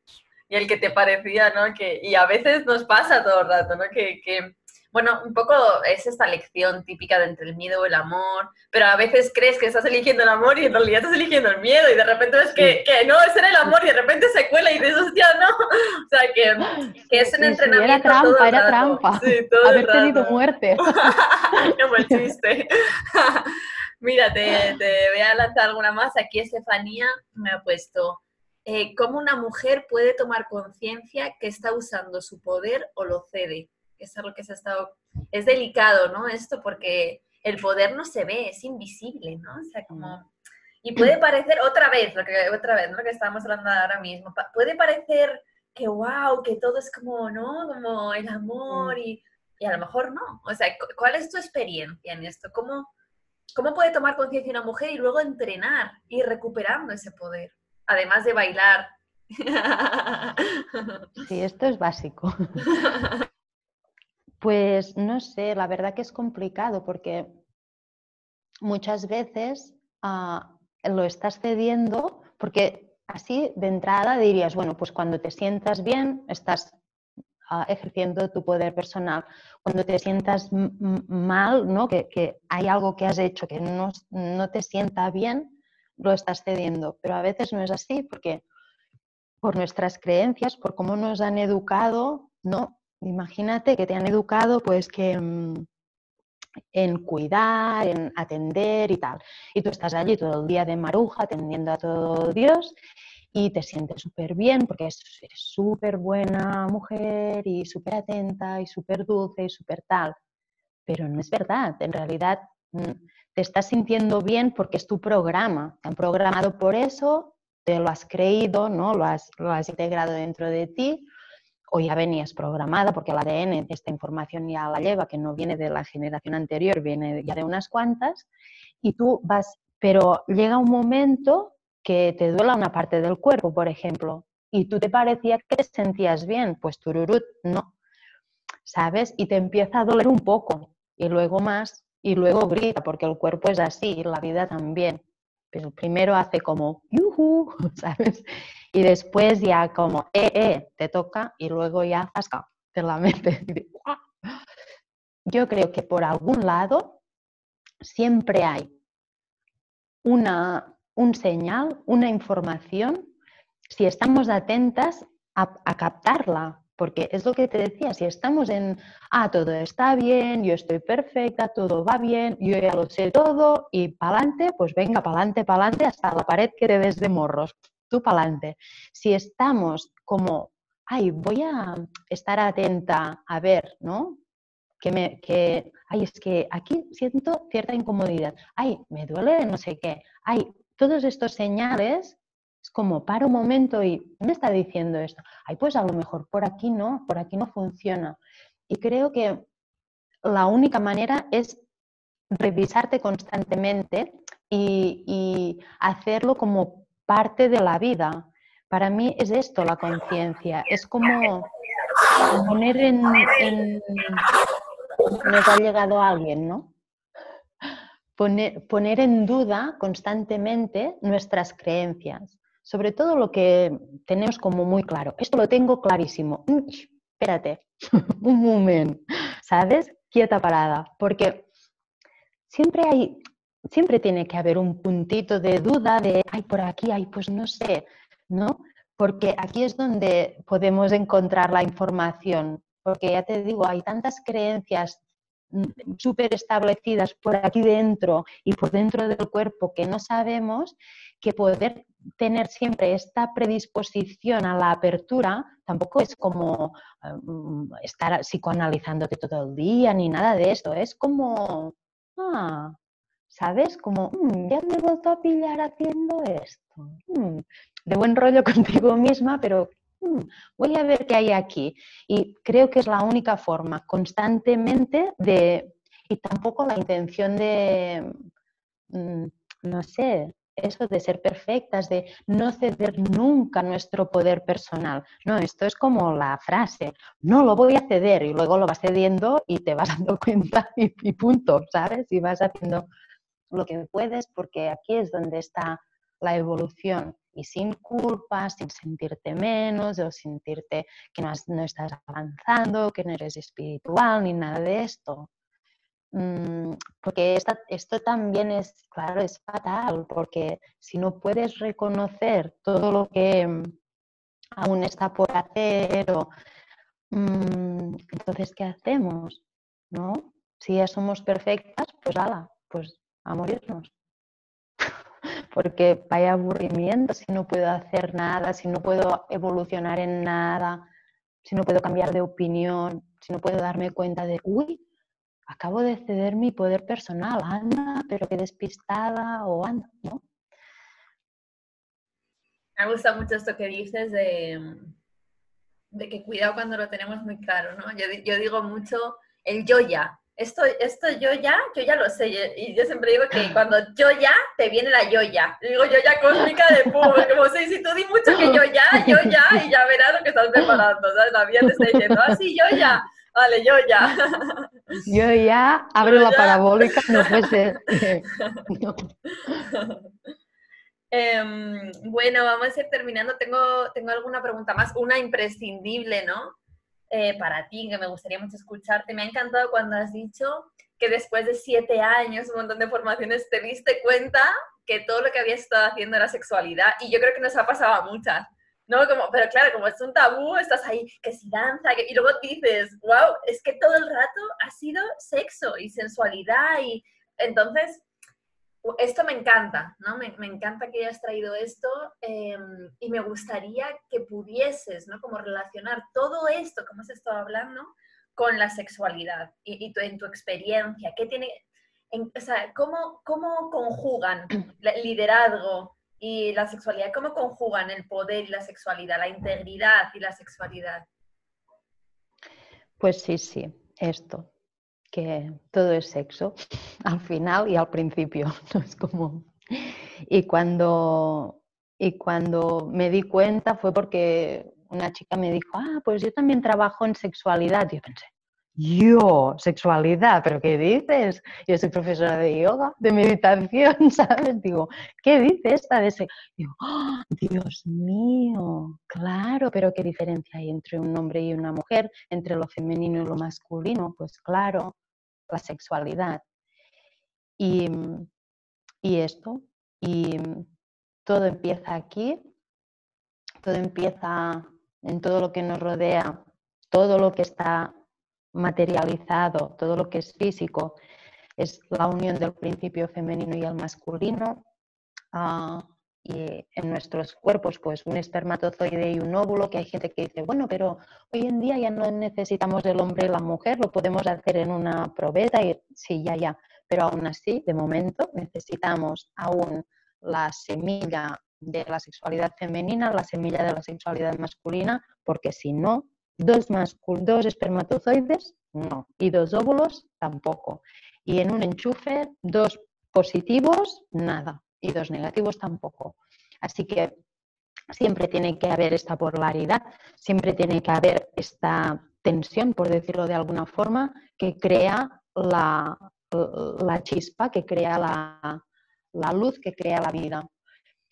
[0.50, 1.74] Y el que te parecía, ¿no?
[1.74, 3.86] Que, y a veces nos pasa todo el rato, ¿no?
[3.90, 4.54] Que, que
[4.96, 8.86] bueno, un poco es esta lección típica de entre el miedo y el amor, pero
[8.86, 11.92] a veces crees que estás eligiendo el amor y en realidad estás eligiendo el miedo
[11.92, 14.48] y de repente ves que, que no, ese era el amor y de repente se
[14.48, 15.48] cuela y dices, hostia, no.
[16.06, 17.94] O sea, que, que es un entrenamiento.
[17.94, 19.20] era trampa, era trampa.
[19.22, 20.78] Sí, todo Haber tenido muerte.
[21.78, 22.66] Qué buen chiste.
[24.00, 26.14] Mira, te, te, voy a lanzar alguna más.
[26.16, 28.22] Aquí Estefanía me ha puesto,
[28.64, 33.70] eh, ¿cómo una mujer puede tomar conciencia que está usando su poder o lo cede?
[34.00, 34.96] Es algo que se ha estado,
[35.32, 36.28] es delicado, ¿no?
[36.28, 39.52] Esto porque el poder no se ve, es invisible, ¿no?
[39.60, 40.32] O sea, como,
[40.82, 42.98] y puede parecer otra vez, lo que, otra vez, ¿no?
[42.98, 45.42] Lo que estábamos hablando ahora mismo, puede parecer
[45.74, 47.68] que wow, que todo es como, ¿no?
[47.68, 49.22] Como el amor y,
[49.60, 50.42] y a lo mejor no.
[50.46, 52.50] O sea, ¿cuál es tu experiencia en esto?
[52.54, 52.88] ¿Cómo,
[53.56, 57.52] cómo puede tomar conciencia una mujer y luego entrenar y recuperando ese poder?
[57.88, 58.88] Además de bailar.
[61.28, 62.36] Sí, esto es básico.
[64.46, 67.26] Pues no sé, la verdad que es complicado porque
[68.62, 69.74] muchas veces
[70.04, 76.26] ah, lo estás cediendo porque así de entrada dirías, bueno, pues cuando te sientas bien
[76.28, 76.78] estás
[77.50, 79.26] ah, ejerciendo tu poder personal.
[79.64, 81.88] Cuando te sientas mal, ¿no?
[81.88, 85.60] Que, hay algo que has hecho que no, no te sienta bien,
[85.98, 87.00] lo estás cediendo.
[87.02, 88.44] Pero a veces no es así porque
[89.40, 94.88] por nuestras creencias, por cómo nos han educado, no, Imagínate que te han educado pues
[94.88, 95.66] que mm,
[96.74, 99.20] en cuidar, en atender y tal.
[99.54, 102.74] Y tú estás allí todo el día de maruja atendiendo a todo Dios
[103.34, 105.02] y te sientes súper bien porque eres
[105.34, 110.14] súper buena mujer y súper atenta y súper dulce y súper tal.
[110.86, 111.76] Pero no es verdad.
[111.80, 112.40] En realidad
[112.72, 112.92] mm,
[113.34, 115.78] te estás sintiendo bien porque es tu programa.
[115.82, 117.36] Te han programado por eso,
[117.66, 118.94] te lo has creído, ¿no?
[118.94, 121.06] lo, has, lo has integrado dentro de ti
[121.76, 125.58] o ya venías programada, porque el ADN esta información ya la lleva, que no viene
[125.58, 128.30] de la generación anterior, viene ya de unas cuantas,
[128.82, 133.68] y tú vas, pero llega un momento que te duela una parte del cuerpo, por
[133.68, 137.74] ejemplo, y tú te parecía que te sentías bien, pues tururut, no,
[138.64, 139.14] ¿sabes?
[139.18, 143.18] Y te empieza a doler un poco, y luego más, y luego grita, porque el
[143.18, 145.02] cuerpo es así, la vida también.
[145.56, 148.26] Pero primero hace como, yuhu, ¿sabes?
[148.74, 153.40] y después ya como, eh, eh, te toca y luego ya zasca, te la metes.
[155.24, 157.00] Yo creo que por algún lado
[157.80, 158.70] siempre hay
[160.04, 163.08] una, un señal, una información,
[163.70, 168.78] si estamos atentas a, a captarla, porque es lo que te decía, si estamos en,
[169.12, 173.70] ah, todo está bien, yo estoy perfecta, todo va bien, yo ya lo sé todo
[173.72, 177.56] y pa'lante, pues venga, pa'lante, pa'lante, hasta la pared que te des de morros
[177.88, 178.58] tú para adelante.
[178.92, 180.52] Si estamos como,
[180.86, 181.76] ay, voy a
[182.10, 184.18] estar atenta a ver, ¿no?
[184.80, 189.80] Que me, que, ay, es que aquí siento cierta incomodidad, ay, me duele no sé
[189.80, 192.18] qué, ay, todos estos señales es
[192.76, 196.44] como para un momento y me está diciendo esto, ay, pues a lo mejor por
[196.44, 198.18] aquí no, por aquí no funciona.
[198.68, 199.40] Y creo que
[200.22, 201.58] la única manera es
[202.30, 204.12] revisarte constantemente
[204.50, 208.28] y, hacerlo como parte de la vida.
[208.68, 211.48] Para mí es esto la conciencia, es como
[212.46, 213.82] poner en,
[215.24, 216.74] Nos ha llegado alguien, ¿no?
[218.18, 222.38] Poner, poner en duda constantemente nuestras creencias.
[222.66, 225.14] Sobre todo lo que tenemos como muy claro.
[225.20, 226.44] Esto lo tengo clarísimo.
[227.14, 227.68] Espérate,
[228.22, 229.00] un momento,
[229.44, 229.92] ¿sabes?
[230.10, 231.46] Quieta parada, porque
[232.48, 233.18] siempre hay,
[233.70, 237.46] siempre tiene que haber un puntito de duda de, ay, por aquí, ay, pues no
[237.46, 237.86] sé,
[238.30, 238.60] ¿no?
[238.98, 245.00] Porque aquí es donde podemos encontrar la información, porque ya te digo, hay tantas creencias
[245.00, 245.05] mm,
[245.98, 250.76] súper establecidas por aquí dentro y por dentro del cuerpo que no sabemos
[251.20, 251.86] que poder
[252.18, 256.74] tener siempre esta predisposición a la apertura tampoco es como
[257.24, 261.74] mm, estar psicoanalizándote todo el día ni nada de esto, es como,
[262.18, 262.74] ah,
[263.28, 263.78] ¿sabes?
[263.78, 266.76] Como, mm, ya me he vuelto a pillar haciendo esto.
[267.08, 267.40] Mm,
[267.86, 268.44] de buen rollo
[268.84, 269.70] contigo misma, pero
[270.58, 271.76] voy a ver qué hay aquí.
[272.08, 275.74] Y creo que es la única forma constantemente de,
[276.10, 278.14] y tampoco la intención de,
[279.62, 285.04] no sé, eso de ser perfectas, de no ceder nunca nuestro poder personal.
[285.26, 288.80] No, esto es como la frase, no lo voy a ceder y luego lo vas
[288.80, 292.12] cediendo y te vas dando cuenta y, punto, ¿sabes?
[292.12, 292.88] Y vas haciendo
[293.50, 295.82] lo que puedes porque aquí es donde está
[296.22, 302.92] la evolución y sin culpa, sin sentirte menos o sentirte que no, no estás avanzando,
[302.92, 305.30] que no eres espiritual ni nada de esto.
[306.12, 306.72] Mm,
[307.02, 313.46] porque esto también es, claro, es fatal, porque si no puedes reconocer todo lo que
[313.46, 313.64] mm,
[314.56, 316.06] aún está por hacer,
[317.10, 319.44] mm, entonces, ¿qué hacemos?
[319.90, 320.14] ¿No?
[320.60, 323.92] Si ya somos perfectas, pues ala, pues a morirnos.
[325.56, 330.86] Porque vaya aburrimiento si no puedo hacer nada, si no puedo evolucionar en nada,
[331.46, 334.86] si no puedo cambiar de opinión, si no puedo darme cuenta de, uy,
[335.48, 340.22] acabo de ceder mi poder personal, anda, pero qué despistada o anda, ¿no?
[342.78, 344.76] Me gusta mucho esto que dices de,
[345.90, 347.98] de que cuidado cuando lo tenemos muy claro, ¿no?
[347.98, 348.98] Yo, yo digo mucho
[349.46, 350.20] el yo ya.
[350.38, 352.28] Esto, esto yo ya, yo ya lo sé.
[352.58, 355.58] Y yo siempre digo que cuando yo ya, te viene la yo ya.
[355.62, 357.02] digo yo ya cósmica de pum.
[357.30, 360.24] Como si, si tú di mucho que yo ya, yo ya, y ya verás lo
[360.24, 361.08] que estás preparando.
[361.16, 361.32] ¿sabes?
[361.32, 363.02] La vida te está diciendo, ah, sí, yo ya.
[363.34, 364.16] Vale, yo ya.
[365.08, 367.82] Yo ya abro la parabólica, no puede ser.
[371.10, 373.36] Em, bueno, vamos a ir terminando.
[373.38, 376.56] Tengo, tengo alguna pregunta más, una imprescindible, ¿no?
[377.10, 379.14] Eh, para ti, que me gustaría mucho escucharte.
[379.14, 380.46] Me ha encantado cuando has dicho
[380.98, 384.42] que después de siete años, un montón de formaciones, te diste cuenta
[384.86, 386.94] que todo lo que habías estado haciendo era sexualidad.
[387.00, 388.46] Y yo creo que nos ha pasado a muchas.
[388.88, 389.08] ¿no?
[389.08, 392.96] Como, pero claro, como es un tabú, estás ahí, que si danza, y luego dices,
[393.02, 397.04] wow, es que todo el rato ha sido sexo y sensualidad y
[397.38, 398.02] entonces
[398.98, 400.18] esto me encanta, ¿no?
[400.18, 401.88] Me, encanta que hayas traído esto
[402.22, 405.20] em, y me gustaría que pudieses, ¿no?
[405.22, 407.82] Como relacionar todo esto, como has estado hablando,
[408.34, 411.50] con la sexualidad y, en tu experiencia, ¿qué tiene,
[412.12, 414.48] o sea, cómo, cómo conjugan
[415.04, 420.32] liderazgo, y la sexualidad, ¿cómo conjugan el poder y la sexualidad, la integridad y la
[420.32, 421.06] sexualidad?
[422.98, 424.52] Pues sí, sí, esto,
[425.16, 426.54] que todo es sexo,
[427.06, 429.46] al final y al principio, no es como...
[430.28, 431.62] Y cuando,
[431.98, 436.62] y cuando me di cuenta fue porque una chica me dijo, ah, pues yo también
[436.62, 437.90] trabajo en sexualidad.
[437.90, 438.26] Yo pensé,
[438.76, 441.42] yo, sexualidad, pero ¿qué dices?
[441.66, 444.62] Yo soy profesora de yoga, de meditación, ¿sabes?
[444.62, 444.90] Digo,
[445.24, 446.28] ¿qué dice esta de ese?
[446.82, 452.56] ¡Oh, Dios mío, claro, pero ¿qué diferencia hay entre un hombre y una mujer, entre
[452.56, 454.14] lo femenino y lo masculino?
[454.18, 454.96] Pues claro,
[455.50, 456.44] la sexualidad.
[457.58, 457.90] Y,
[459.02, 459.62] y esto,
[460.00, 460.38] y
[461.24, 462.42] todo empieza aquí,
[463.62, 464.66] todo empieza
[465.02, 466.44] en todo lo que nos rodea,
[466.90, 467.94] todo lo que está
[468.54, 470.96] materializado, todo lo que es físico,
[471.58, 474.66] es la unión del principio femenino y el masculino.
[475.32, 475.88] Ah,
[476.26, 480.42] y en nuestros cuerpos, pues un espermatozoide y un óvulo, que hay gente que dice,
[480.42, 480.98] bueno, pero
[481.32, 484.72] hoy en día ya no necesitamos el hombre y la mujer, lo podemos hacer en
[484.72, 486.58] una probeta y sí, ya, ya.
[486.88, 489.86] Pero aún así, de momento, necesitamos aún
[490.22, 496.06] la semilla de la sexualidad femenina, la semilla de la sexualidad masculina, porque si no,
[496.38, 499.08] Dos, dos espermatozoides, no.
[499.18, 500.82] Y dos óvulos, tampoco.
[501.24, 502.80] Y en un enchufe, dos
[503.12, 504.62] positivos, nada.
[504.86, 506.16] Y dos negativos, tampoco.
[506.62, 507.16] Así que
[507.90, 509.82] siempre tiene que haber esta polaridad,
[510.16, 515.98] siempre tiene que haber esta tensión, por decirlo de alguna forma, que crea la,
[517.04, 520.48] chispa, que crea la, luz, que crea la vida.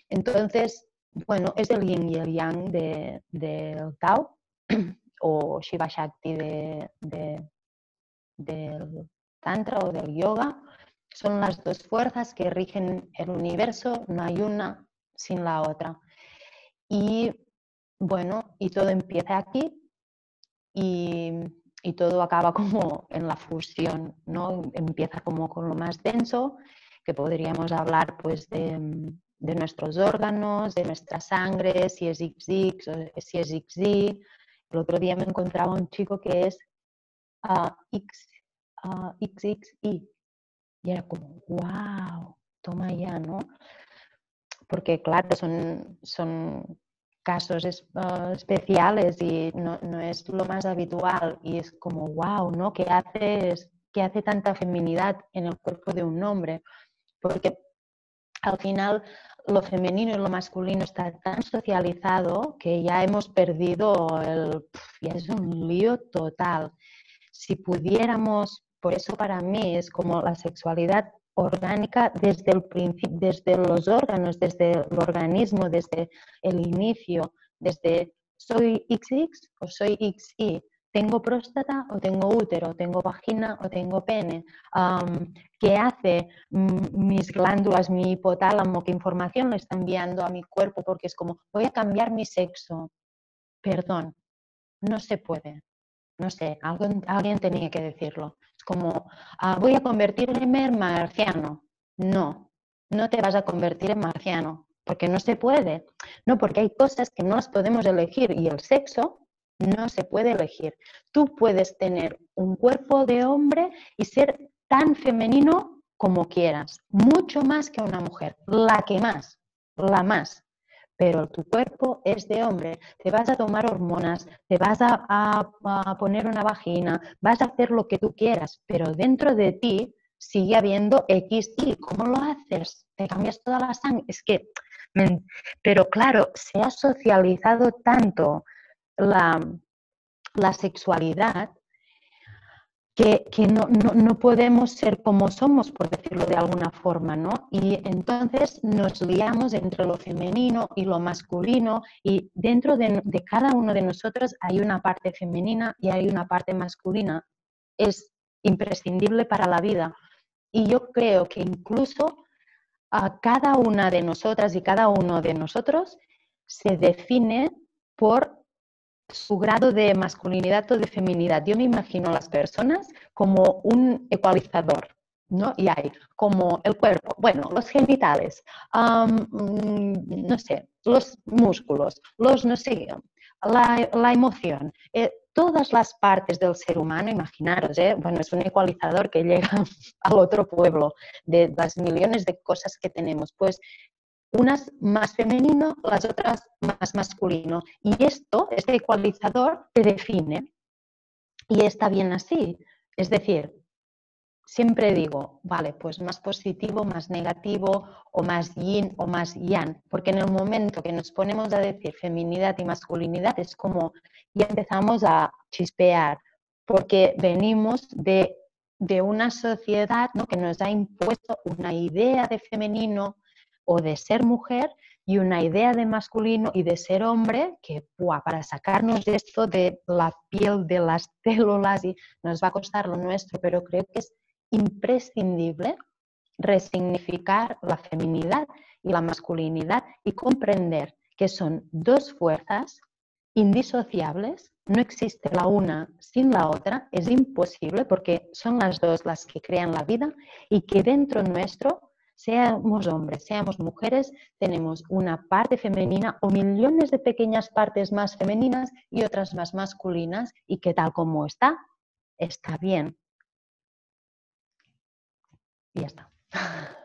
[0.10, 0.88] Entonces,
[1.28, 4.38] bueno, es el yin y el yang del de, Tao
[5.22, 6.90] o Shiva Shakti de,
[8.38, 9.10] del
[9.40, 10.60] Tantra o del Yoga.
[11.14, 14.86] Son las dos fuerzas que rigen el universo, no hay una
[15.16, 16.00] sin la otra.
[16.90, 17.32] Y
[18.00, 19.80] bueno, y todo empieza aquí
[20.74, 21.32] y,
[21.84, 24.64] y todo acaba como en la fusión, ¿no?
[24.74, 26.58] Empieza como con lo más denso,
[27.04, 33.38] que podríamos hablar pues de, de nuestros órganos, de nuestra sangre, si es o si
[33.38, 34.22] es XY.
[34.70, 36.58] El otro día me encontraba un chico que es
[37.48, 38.30] uh, X,
[38.86, 40.10] uh, XXI.
[40.84, 43.40] Y era como, wow, toma ya, ¿no?
[44.68, 46.78] Porque claro, son, son
[47.24, 51.40] casos uh, especiales y no, no, es lo más habitual.
[51.42, 52.74] Y es como, wow, ¿no?
[52.74, 53.56] ¿Qué hace,
[53.92, 56.62] qué hace tanta feminidad en el cuerpo de un hombre?
[57.22, 57.58] Porque
[58.42, 59.04] al final
[59.48, 64.66] lo femenino y lo masculino está tan socializado que ya hemos perdido el...
[65.02, 66.72] ya es un lío total.
[67.32, 73.56] Si pudiéramos, por eso para mí es como la sexualidad orgánica desde el principio, desde
[73.56, 76.10] los órganos, desde el organismo, desde
[76.42, 80.62] el inicio, desde soy XX o soy XY,
[80.92, 84.44] tengo próstata o tengo útero, tengo vagina o tengo pene,
[85.58, 91.08] qué hace mis glándulas, mi hipotálamo, qué información le está enviando a mi cuerpo, porque
[91.08, 92.92] es como, voy a cambiar mi sexo.
[93.62, 94.14] Perdón,
[94.82, 95.64] no se puede.
[96.18, 98.38] No sé, alguien tenía que decirlo.
[98.58, 99.10] Es como,
[99.40, 101.64] ah, voy a convertirme en marciano.
[101.98, 102.52] No,
[102.90, 105.86] no te vas a convertir en marciano, porque no se puede.
[106.26, 109.28] No, porque hay cosas que no las podemos elegir y el sexo
[109.60, 110.76] no se puede elegir.
[111.12, 117.70] Tú puedes tener un cuerpo de hombre y ser tan femenino como quieras, mucho más
[117.70, 119.40] que una mujer, la que más,
[119.76, 120.44] la más.
[120.96, 125.50] Pero tu cuerpo es de hombre, te vas a tomar hormonas, te vas a,
[126.00, 130.56] poner una vagina, vas a hacer lo que tú quieras, pero dentro de ti sigue
[130.56, 132.86] habiendo X y ¿cómo lo haces?
[132.96, 134.06] Te cambias toda la sangre.
[134.08, 134.50] Es que,
[135.62, 138.46] pero claro, se ha socializado tanto
[138.96, 139.42] la,
[140.36, 141.50] la sexualidad
[142.96, 147.48] que, no, podemos ser como somos, por decirlo de alguna forma, ¿no?
[147.50, 153.74] Y entonces nos liamos entre lo femenino y lo masculino y dentro de, cada uno
[153.74, 157.26] de nosotros hay una parte femenina y hay una parte masculina.
[157.78, 158.12] Es
[158.44, 159.96] imprescindible para la vida.
[160.52, 162.26] Y yo creo que incluso
[162.92, 165.98] a cada una de nosotras y cada uno de nosotros
[166.46, 167.50] se define
[167.96, 168.43] por
[169.14, 171.44] su grado de masculinidad o de feminidad.
[171.46, 174.88] Yo me imagino a las personas como un ecualizador,
[175.30, 175.54] ¿no?
[175.58, 178.44] Y hay como el cuerpo, bueno, los genitales,
[178.74, 182.88] mm, no sé, los músculos, los, no sé,
[183.44, 187.96] la, emoción, eh, todas las partes del ser humano, imaginaros, ¿eh?
[187.98, 189.50] bueno, es un ecualizador que llega
[190.02, 190.94] al otro pueblo
[191.26, 193.34] de las millones de cosas que tenemos.
[193.36, 193.60] Pues
[194.34, 197.62] unas más femenino, las otras más masculino.
[197.82, 200.54] Y esto, este ecualizador, te define.
[201.50, 202.58] Y está bien así.
[202.96, 203.54] Es decir,
[204.46, 210.12] siempre digo, vale, pues más positivo, más negativo, o más yin o más yang, porque
[210.12, 213.94] en el momento que nos ponemos a decir feminidad y masculinidad es como
[214.34, 216.20] ya empezamos a chispear,
[216.66, 218.36] porque venimos de,
[218.78, 220.28] de una sociedad ¿no?
[220.28, 223.18] que nos ha impuesto una idea de femenino,
[223.66, 224.70] o de ser mujer
[225.06, 227.86] y una idea de masculino y de ser hombre que
[228.24, 232.88] para sacarnos de esto de la piel, de las células, y nos va a costar
[232.88, 234.14] lo nuestro, pero creo que es
[234.52, 235.78] imprescindible
[236.38, 238.48] resignificar la feminidad
[238.82, 242.80] y la masculinidad y comprender que son dos fuerzas
[243.36, 249.26] indisociables, no existe la una sin la otra, es imposible porque son las dos las
[249.26, 250.14] que crean la vida
[250.50, 257.00] y que dentro nuestro seamos hombres, seamos mujeres, tenemos una parte femenina o millones de
[257.00, 261.58] pequeñas partes más femeninas y otras más masculinas y que tal como está,
[262.18, 262.98] está bien.
[265.74, 266.12] Y ya está.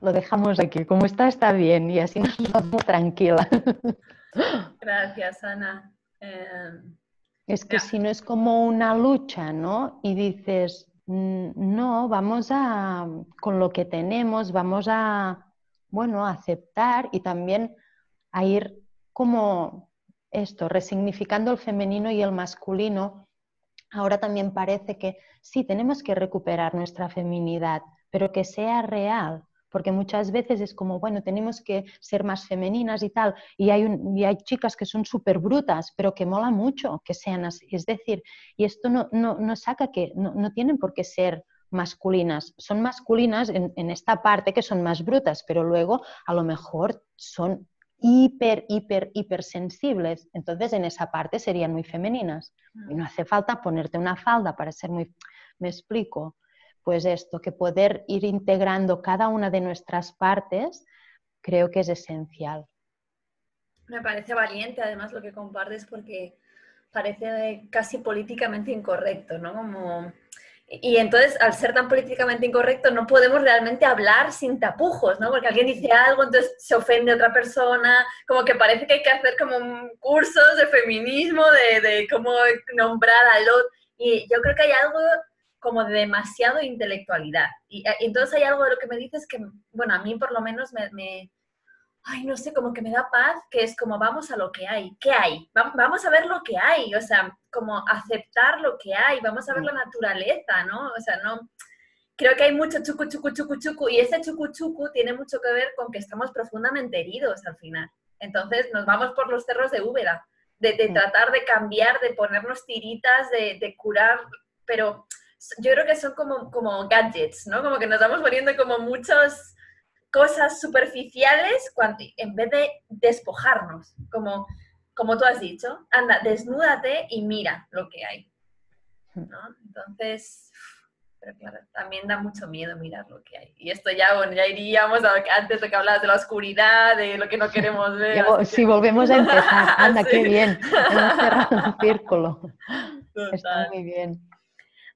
[0.00, 0.84] Lo dejamos aquí.
[0.84, 3.48] Como está, está bien y así nos vamos tranquila.
[4.80, 5.92] Gracias, Ana.
[6.20, 6.96] Em,
[7.46, 10.00] es que si no es como una lucha, ¿no?
[10.02, 13.08] Y dices, no, vamos a,
[13.40, 15.52] con lo que tenemos, vamos a,
[15.88, 17.74] bueno, aceptar y también
[18.30, 18.80] a ir
[19.12, 19.90] como
[20.30, 23.28] esto, resignificando el femenino y el masculino.
[23.90, 29.92] Ahora también parece que sí, tenemos que recuperar nuestra feminidad, pero que sea real, porque
[29.92, 33.86] muchas veces es como, bueno, tenemos que ser más femeninas y tal, y hay,
[34.24, 37.66] hay chicas que son súper brutas, pero que mola mucho que sean así.
[37.70, 38.22] Es decir,
[38.56, 43.48] y esto no, no, saca que no, no, tienen por qué ser masculinas, son masculinas
[43.48, 47.68] en, esta parte que son más brutas, pero luego a lo mejor son
[48.00, 50.28] hiper, hiper, hipersensibles.
[50.32, 52.54] Entonces, en esa parte serían muy femeninas.
[52.88, 55.14] Y no hace falta ponerte una falda para ser muy...
[55.58, 56.36] Me explico.
[56.82, 60.84] Pues esto, que poder ir integrando cada una de nuestras partes,
[61.40, 62.66] creo que es esencial.
[63.86, 66.38] Me parece valiente, además, lo que compartes, porque
[66.92, 69.52] parece casi políticamente incorrecto, ¿no?
[69.52, 70.12] Como
[70.72, 75.28] y entonces, al ser tan políticamente incorrecto, no podemos realmente hablar sin tapujos, ¿no?
[75.28, 79.02] Porque alguien dice algo, entonces se ofende a otra persona, como que parece que hay
[79.02, 79.58] que hacer como
[79.98, 81.42] cursos de feminismo,
[81.82, 82.32] de, cómo
[82.76, 83.68] nombrar al otro.
[83.98, 85.00] Y yo creo que hay algo
[85.60, 87.48] como de demasiado intelectualidad.
[87.68, 89.38] Y, y, entonces hay algo de lo que me dices que,
[89.72, 91.30] bueno, a mí por lo menos me, me
[92.04, 94.66] ay, no sé, como que me da paz, que es como vamos a lo que
[94.66, 94.96] hay.
[95.00, 95.48] ¿Qué hay?
[95.54, 99.54] Vamos a ver lo que hay, o sea, como aceptar lo que hay, vamos a
[99.54, 100.88] ver la naturaleza, ¿no?
[100.88, 101.50] O sea, no...
[102.16, 105.52] Creo que hay mucho chucu, chucu, chucu, chucu, y ese chucu, chucu tiene mucho que
[105.52, 107.90] ver con que estamos profundamente heridos al final.
[108.18, 110.26] Entonces nos vamos por los cerros de Úbeda,
[110.58, 114.20] de, tratar de cambiar, de ponernos tiritas, de, de curar,
[114.66, 115.06] pero
[115.58, 117.62] yo creo que son como, como gadgets, ¿no?
[117.62, 119.54] Como que nos vamos poniendo como muchos
[120.12, 124.46] cosas superficiales cuando, en vez de despojarnos, como,
[124.94, 128.30] como tú has dicho, anda, desnúdate y mira lo que hay.
[129.14, 129.38] ¿no?
[129.66, 130.50] Entonces,
[131.20, 133.54] pero claro, también da mucho miedo mirar lo que hay.
[133.56, 137.18] Y esto ya, bueno, ya iríamos a antes de que hablabas de la oscuridad, de
[137.18, 138.24] lo que no queremos ver.
[138.46, 142.52] Si volvemos a empezar, anda, qué bien, hemos cerrado un círculo.
[143.32, 144.29] Está muy bien.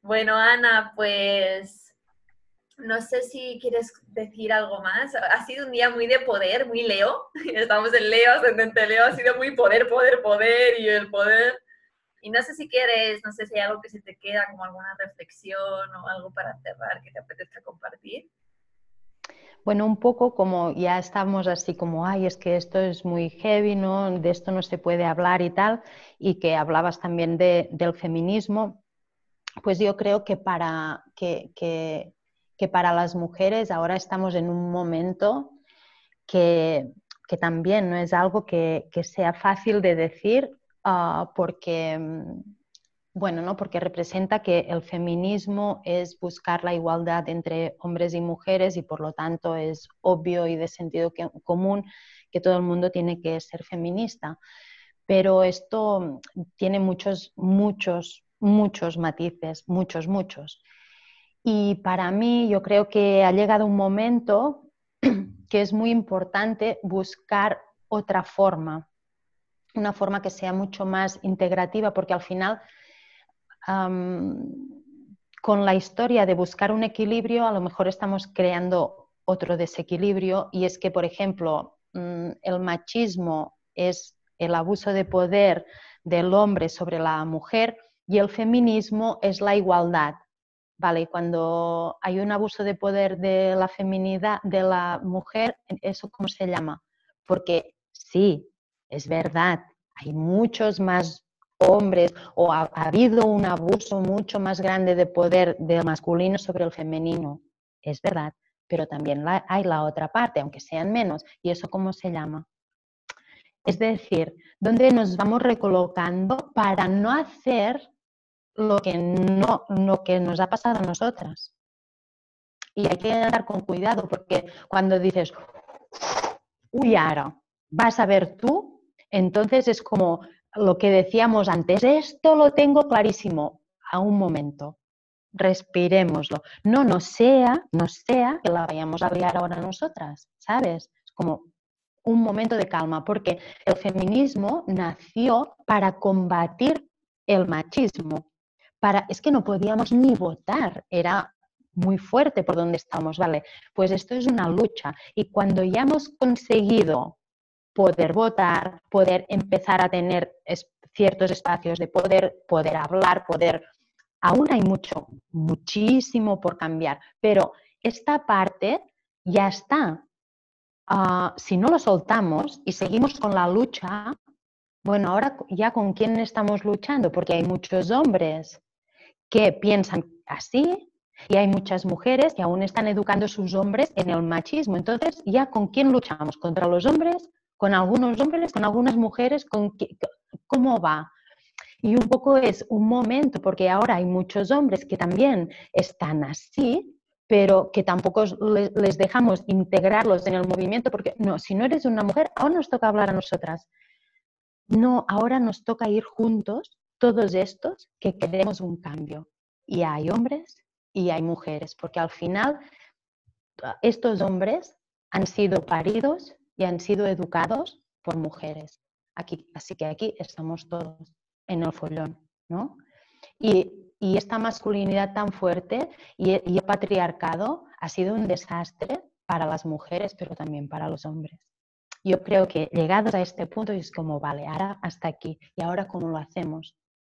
[0.04, 1.96] Bueno, Ana, pues
[2.76, 5.14] no sé si quieres decir algo más.
[5.14, 7.30] Ha sido un día muy de poder, muy Leo.
[7.54, 9.06] Estamos en Leo, ascendente Leo.
[9.06, 11.58] Ha sido muy poder, poder, poder y el poder.
[12.20, 14.64] Y no sé si quieres, no sé si hay algo que se te queda, como
[14.64, 18.30] alguna reflexión o algo para cerrar que te apetezca compartir.
[19.64, 23.74] Bueno, un poco como ya estamos así como, ay, es que esto es muy heavy,
[23.74, 24.10] ¿no?
[24.18, 25.82] De esto no se puede hablar y tal,
[26.18, 28.83] y que hablabas también de, del feminismo,
[29.64, 32.14] pues yo creo que para que, que
[32.56, 35.50] que para las mujeres ahora estamos en un momento
[36.26, 36.92] que,
[37.40, 40.48] también no es algo que, sea fácil de decir
[40.84, 42.42] ah, porque, mm,
[43.12, 43.56] bueno, ¿no?
[43.56, 49.00] porque representa que el feminismo es buscar la igualdad entre hombres y mujeres y por
[49.00, 51.12] lo tanto es obvio y de sentido
[51.42, 51.84] común
[52.30, 54.38] que todo el mundo tiene que ser feminista.
[55.06, 56.20] Pero esto
[56.56, 60.62] tiene muchos, muchos, muchos matices, muchos, muchos.
[61.42, 64.70] Y para mí yo creo que ha llegado un momento
[65.48, 68.88] que es muy importante buscar otra forma,
[69.74, 72.60] una forma que sea mucho más integrativa, porque al final,
[75.42, 80.66] con la historia de buscar un equilibrio, a lo mejor estamos creando otro desequilibrio y
[80.66, 85.66] es que, por ejemplo, mm, el machismo es el abuso de poder
[86.02, 90.14] del hombre sobre la mujer y el feminismo es la igualdad.
[90.76, 96.28] Vale, cuando hay un abuso de poder de la feminidad, de la mujer, ¿eso cómo
[96.28, 96.82] se llama?
[97.26, 98.48] Porque sí,
[98.88, 99.60] es verdad,
[99.94, 101.24] hay muchos más
[101.58, 106.72] hombres o ha, habido un abuso mucho más grande de poder del masculino sobre el
[106.72, 107.40] femenino,
[107.80, 108.34] es verdad,
[108.66, 112.46] pero también hay la otra parte, aunque sean menos, ¿y eso cómo se llama?
[113.64, 117.93] Es decir, donde nos vamos recolocando para no hacer
[118.56, 121.54] lo que, no, lo que nos ha pasado a nosotras.
[122.74, 125.32] Y hay que andar con cuidado porque cuando dices,
[126.70, 127.36] uy, ahora,
[127.70, 130.20] vas a ver tú, entonces es como
[130.54, 133.60] lo que decíamos antes, esto lo tengo clarísimo,
[133.92, 134.78] a un momento,
[135.32, 136.42] respiremoslo.
[136.64, 140.90] No, no sea, no sea que la vayamos a liar ahora nosotras, ¿sabes?
[141.04, 141.44] Es como
[142.04, 146.90] un momento de calma, porque el feminismo nació para combatir
[147.26, 148.32] el machismo,
[149.08, 151.34] es que no podíamos ni votar, era
[151.74, 153.44] muy fuerte por donde estamos, ¿vale?
[153.72, 157.18] Pues esto es una lucha y cuando ya hemos conseguido
[157.72, 160.32] poder votar, poder empezar a tener
[160.94, 163.64] ciertos espacios de poder, poder hablar, poder...
[164.20, 168.82] Aún hay mucho, muchísimo por cambiar, pero esta parte
[169.24, 170.02] ya está.
[170.86, 174.14] Ah, si no lo soltamos y seguimos con la lucha,
[174.82, 178.62] bueno, ahora ya con quién estamos luchando, porque hay muchos hombres
[179.28, 180.90] que piensan así
[181.28, 184.76] Y hay muchas mujeres que aún están educando a sus hombres en el machismo.
[184.76, 186.36] Entonces, ¿ya con quién luchamos?
[186.36, 187.28] ¿Contra los hombres?
[187.56, 188.52] ¿Con algunos hombres?
[188.52, 189.44] ¿Con algunas mujeres?
[189.44, 189.76] ¿Con
[190.46, 191.10] ¿Cómo va?
[191.78, 196.98] Y un poco es un momento, porque ahora hay muchos hombres que también están así,
[197.26, 198.24] pero que tampoco
[198.74, 202.68] les dejamos integrarlos en el movimiento, porque no, si no eres una mujer, ahora nos
[202.70, 203.68] toca hablar a nosotras.
[204.66, 206.70] No, ahora nos toca ir juntos,
[207.04, 209.28] todos estos que queremos un cambio.
[209.66, 210.56] Y hay hombres
[210.90, 212.58] y hay mujeres, porque al final
[213.82, 214.74] estos hombres
[215.10, 218.80] han sido paridos y han sido educados por mujeres.
[219.14, 220.96] Aquí, así que aquí estamos todos
[221.46, 222.78] en el follón, ¿no?
[223.38, 225.88] Y, esta masculinidad tan fuerte
[226.18, 231.06] y, y, el patriarcado ha sido un desastre para las mujeres, pero también para los
[231.06, 231.40] hombres.
[232.02, 235.88] Yo creo que llegados a este punto es como, vale, ahora hasta aquí, ¿y ahora
[235.88, 236.74] cómo lo hacemos?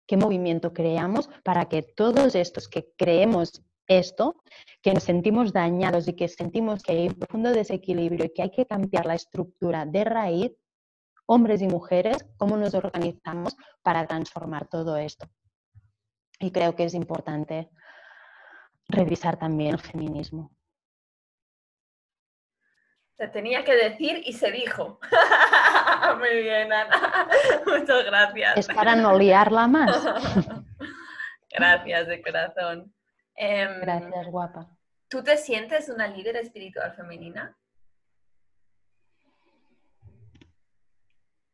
[0.07, 4.35] ¿Qué movimiento creamos para que todos estos que creemos esto,
[4.81, 8.51] que nos sentimos dañados y que sentimos que hay un profundo desequilibrio y que hay
[8.51, 10.51] que cambiar la estructura de raíz,
[11.25, 15.27] hombres y mujeres, cómo nos organizamos para transformar todo esto.
[16.39, 17.69] Y creo que es importante
[18.87, 20.54] revisar también el feminismo.
[23.17, 24.99] Se tenía que decir y se dijo.
[26.19, 27.27] Muy bien, Ana.
[27.65, 28.57] Muchas gracias.
[28.57, 30.05] Es para no liarla más.
[31.49, 32.93] gracias de corazón.
[33.35, 34.67] Em, gracias, guapa.
[35.07, 37.55] ¿Tú te sientes una líder espiritual femenina?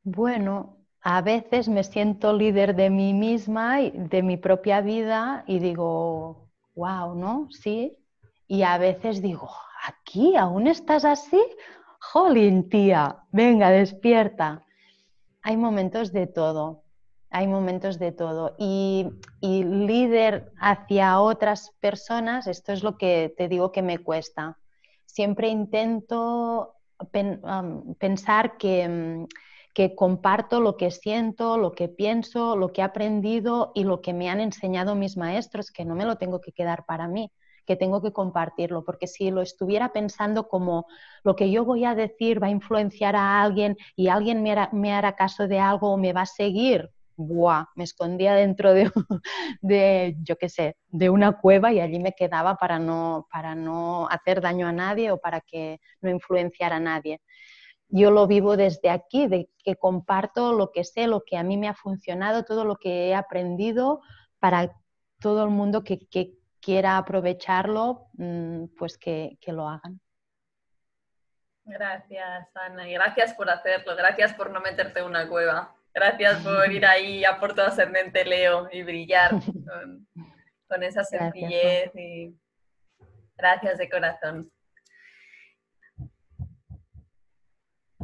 [0.04, 5.60] Bueno, a veces me siento líder de mí misma y de mi propia vida y
[5.60, 7.48] digo, wow, ¿no?
[7.52, 7.98] Sí.
[8.48, 9.52] Y a veces digo,
[9.86, 11.42] ¿aquí aún estás así?
[12.00, 14.66] Jolín, tía, venga, despierta.
[15.44, 16.84] Hay momentos de todo,
[17.30, 18.56] hay momentos de todo.
[18.58, 19.08] Y,
[19.40, 24.58] y líder hacia otras personas, esto es lo que te digo que me cuesta.
[25.06, 26.76] Siempre intento
[28.00, 29.28] pensar que
[29.74, 34.14] que comparto lo que siento, lo que pienso, lo que he aprendido y lo que
[34.14, 37.32] me han enseñado mis maestros, que no me lo tengo que quedar para mí,
[37.66, 40.88] que tengo que compartirlo, porque si lo estuviera pensando como
[41.24, 45.16] lo que yo voy a decir va a influenciar a alguien y alguien me hará,
[45.16, 47.66] caso de algo o me va a seguir, ¡buah!
[47.76, 48.92] Me escondía dentro de,
[49.62, 54.08] de, yo qué sé, de una cueva y allí me quedaba para no, para no
[54.10, 57.22] hacer daño a nadie o para que no influenciara a nadie
[57.92, 61.58] yo lo vivo desde aquí, de que comparto lo que sé, lo que a mí
[61.58, 64.02] me ha funcionado, todo lo que he aprendido
[64.40, 64.74] para
[65.20, 66.00] todo el mundo que,
[66.62, 70.00] quiera aprovecharlo, mm, pues que, lo hagan.
[71.66, 76.72] Gracias, Ana, y gracias por hacerlo, gracias por no meterte en una cueva, gracias por
[76.72, 79.32] ir ahí a por tu ascendente Leo y brillar
[80.68, 81.92] con, esa sencillez.
[81.96, 82.36] y
[83.38, 84.52] gracias de corazón.